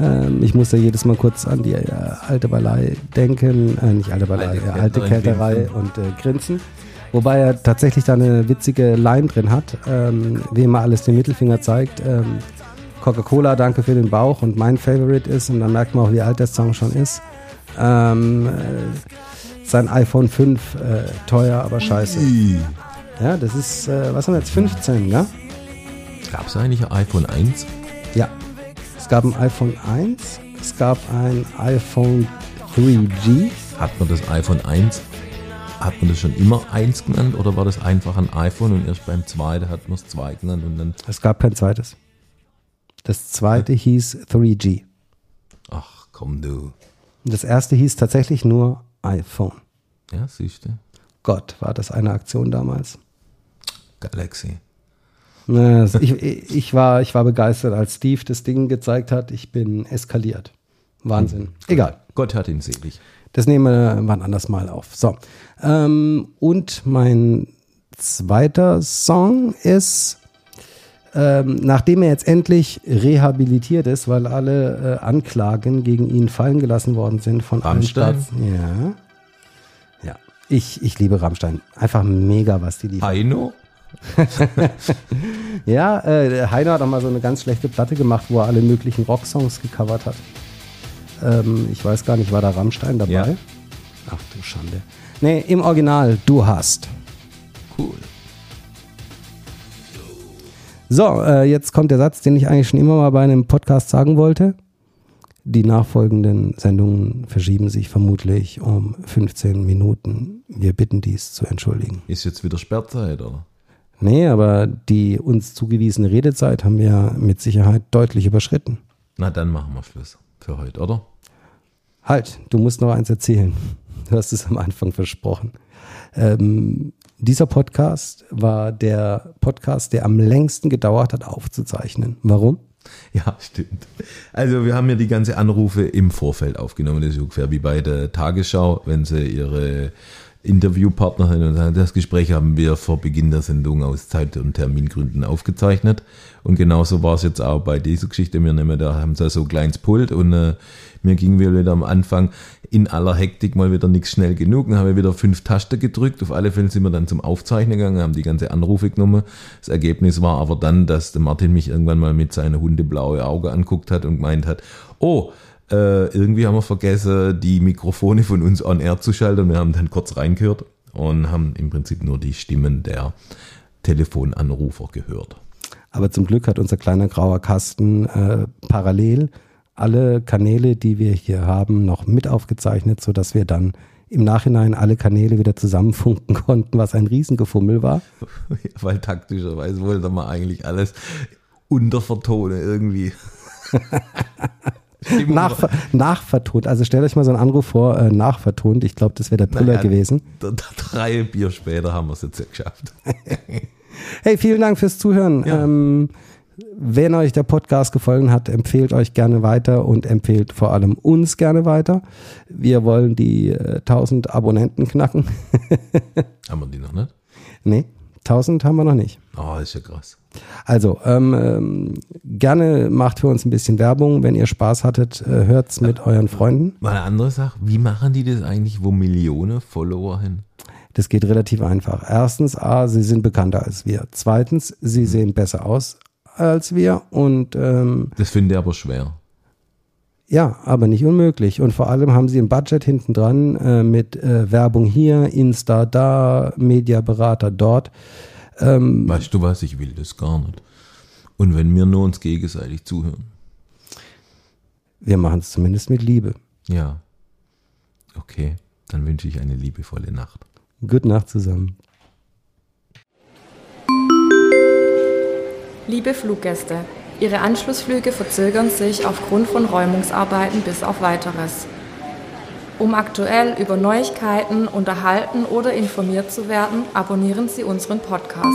[0.00, 1.84] Ähm, ich muss da jedes Mal kurz an die äh,
[2.28, 6.60] alte Ballei denken, äh, nicht alte Ballei, Alte äh, alte Kälterei, und äh, Grinsen.
[7.12, 11.60] Wobei er tatsächlich da eine witzige Line drin hat, ähm, wem er alles den Mittelfinger
[11.60, 12.02] zeigt.
[12.04, 12.38] Ähm,
[13.02, 16.22] Coca-Cola, danke für den Bauch und mein Favorite ist, und dann merkt man auch, wie
[16.22, 17.22] alt der Song schon ist.
[17.78, 18.50] Ähm, äh,
[19.64, 20.78] sein iPhone 5, äh,
[21.26, 22.18] teuer, aber scheiße.
[23.20, 25.26] Ja, das ist, äh, was haben wir jetzt, 15, ne?
[26.32, 27.64] Gab es eigentlich ein iPhone 1?
[29.04, 29.18] Ja.
[29.18, 32.26] Es gab ein iPhone 1, es gab ein iPhone
[32.74, 33.50] 3G.
[33.78, 35.02] Hat man das iPhone 1,
[35.78, 39.04] hat man das schon immer 1 genannt oder war das einfach ein iPhone und erst
[39.04, 41.96] beim zweiten hat man es 2 genannt und dann, Es gab kein zweites.
[43.02, 44.84] Das zweite hieß 3G.
[45.70, 46.72] ach komm du.
[47.26, 49.52] Das erste hieß tatsächlich nur iPhone.
[50.12, 50.70] Ja, siehst du.
[51.22, 52.98] Gott, war das eine Aktion damals.
[54.00, 54.56] Galaxy.
[55.46, 59.30] Ich, ich, war, ich war begeistert, als Steve das Ding gezeigt hat.
[59.30, 60.52] Ich bin eskaliert.
[61.02, 61.48] Wahnsinn.
[61.68, 61.98] Egal.
[62.14, 63.00] Gott hat ihn selig.
[63.32, 64.94] Das nehmen wir wann anders mal auf.
[64.94, 65.16] So.
[65.60, 67.48] Ähm, und mein
[67.96, 70.18] zweiter Song ist,
[71.14, 76.94] ähm, nachdem er jetzt endlich rehabilitiert ist, weil alle äh, Anklagen gegen ihn fallen gelassen
[76.94, 78.14] worden sind von allen Rammstein?
[78.14, 78.32] Staats.
[78.40, 78.94] Ja.
[80.08, 80.16] Ja.
[80.48, 81.60] Ich, ich liebe Rammstein.
[81.74, 83.08] Einfach mega, was die liefern.
[83.08, 83.52] Heino?
[85.66, 88.60] Ja, äh, Heiner hat auch mal so eine ganz schlechte Platte gemacht, wo er alle
[88.60, 90.16] möglichen Rocksongs gecovert hat.
[91.22, 93.12] Ähm, ich weiß gar nicht, war da Rammstein dabei?
[93.12, 93.28] Ja.
[94.10, 94.82] Ach du Schande.
[95.20, 96.88] Nee, im Original, du hast.
[97.78, 97.94] Cool.
[100.90, 103.88] So, äh, jetzt kommt der Satz, den ich eigentlich schon immer mal bei einem Podcast
[103.88, 104.54] sagen wollte.
[105.44, 110.44] Die nachfolgenden Sendungen verschieben sich vermutlich um 15 Minuten.
[110.48, 112.02] Wir bitten dies zu entschuldigen.
[112.06, 113.46] Ist jetzt wieder Sperrzeit, oder?
[114.00, 118.78] Nee, aber die uns zugewiesene Redezeit haben wir mit Sicherheit deutlich überschritten.
[119.16, 121.06] Na, dann machen wir Schluss für heute, oder?
[122.02, 123.54] Halt, du musst noch eins erzählen.
[124.10, 125.52] Du hast es am Anfang versprochen.
[126.14, 132.18] Ähm, dieser Podcast war der Podcast, der am längsten gedauert hat aufzuzeichnen.
[132.22, 132.58] Warum?
[133.14, 133.86] Ja, stimmt.
[134.32, 137.00] Also wir haben ja die ganze Anrufe im Vorfeld aufgenommen.
[137.00, 139.92] Das ist ungefähr wie bei der Tagesschau, wenn sie ihre
[140.44, 146.02] Interviewpartnerin und das Gespräch haben wir vor Beginn der Sendung aus Zeit- und Termingründen aufgezeichnet.
[146.42, 148.44] Und genauso war es jetzt auch bei dieser Geschichte.
[148.44, 150.54] Wir nehmen da, haben sie so ein kleines Pult und äh,
[151.02, 152.30] mir ging wieder am Anfang
[152.70, 154.68] in aller Hektik mal wieder nichts schnell genug.
[154.68, 156.22] Dann haben wir wieder fünf Tasten gedrückt.
[156.22, 159.22] Auf alle Fälle sind wir dann zum Aufzeichnen gegangen, haben die ganze Anrufe genommen.
[159.60, 163.50] Das Ergebnis war aber dann, dass der Martin mich irgendwann mal mit seiner hundeblaue Auge
[163.50, 164.62] anguckt hat und gemeint hat,
[164.98, 165.32] oh,
[165.74, 169.48] äh, irgendwie haben wir vergessen, die Mikrofone von uns on air zu schalten.
[169.48, 173.12] Wir haben dann kurz reingehört und haben im Prinzip nur die Stimmen der
[173.82, 175.36] Telefonanrufer gehört.
[175.90, 179.30] Aber zum Glück hat unser kleiner grauer Kasten äh, parallel
[179.74, 183.72] alle Kanäle, die wir hier haben, noch mit aufgezeichnet, sodass wir dann
[184.08, 188.02] im Nachhinein alle Kanäle wieder zusammenfunken konnten, was ein Riesengefummel war.
[188.80, 190.94] Weil taktischerweise wollte man eigentlich alles
[191.68, 193.12] untervertone irgendwie.
[195.28, 196.66] Nach, nachvertont.
[196.66, 198.84] Also stellt euch mal so einen Anruf vor, äh, nachvertont.
[198.84, 200.22] Ich glaube, das wäre der Brüller Naja, gewesen.
[200.40, 202.94] Drei Bier später haben wir es jetzt ja geschafft.
[204.22, 205.44] Hey, vielen Dank fürs Zuhören.
[205.46, 205.62] Ja.
[205.62, 206.08] Ähm,
[206.76, 211.36] wenn euch der Podcast gefallen hat, empfehlt euch gerne weiter und empfehlt vor allem uns
[211.36, 212.02] gerne weiter.
[212.48, 215.26] Wir wollen die äh, 1000 Abonnenten knacken.
[216.48, 217.14] Haben wir die noch nicht?
[217.64, 217.84] nee,
[218.24, 219.18] 1000 haben wir noch nicht.
[219.36, 220.16] Oh, ist ja krass.
[220.64, 221.94] Also, ähm, ähm,
[222.24, 224.22] gerne macht für uns ein bisschen Werbung.
[224.22, 226.74] Wenn ihr Spaß hattet, äh, hört's mit euren Freunden.
[226.80, 230.40] Mal eine andere Sache, wie machen die das eigentlich, wo Millionen Follower hin?
[230.94, 232.08] Das geht relativ einfach.
[232.08, 234.06] Erstens, A, sie sind bekannter als wir.
[234.12, 235.98] Zweitens, sie sehen besser aus
[236.36, 237.02] als wir.
[237.10, 239.14] Und ähm, Das finde ich aber schwer.
[240.26, 241.60] Ja, aber nicht unmöglich.
[241.60, 245.86] Und vor allem haben sie ein Budget hinten dran äh, mit äh, Werbung hier, Insta
[245.86, 247.90] da, Mediaberater dort.
[248.58, 250.62] Ähm, Weißt du was, ich will das gar nicht.
[251.36, 253.24] Und wenn wir nur uns gegenseitig zuhören.
[255.00, 256.34] wir machen es zumindest mit Liebe.
[256.68, 257.00] Ja.
[258.16, 258.56] Okay,
[258.88, 260.46] dann wünsche ich eine liebevolle Nacht.
[260.86, 261.76] Gute Nacht zusammen.
[265.86, 266.84] Liebe Fluggäste,
[267.24, 271.66] Ihre Anschlussflüge verzögern sich aufgrund von Räumungsarbeiten bis auf weiteres.
[272.78, 278.52] Um aktuell über Neuigkeiten unterhalten oder informiert zu werden, abonnieren Sie unseren Podcast.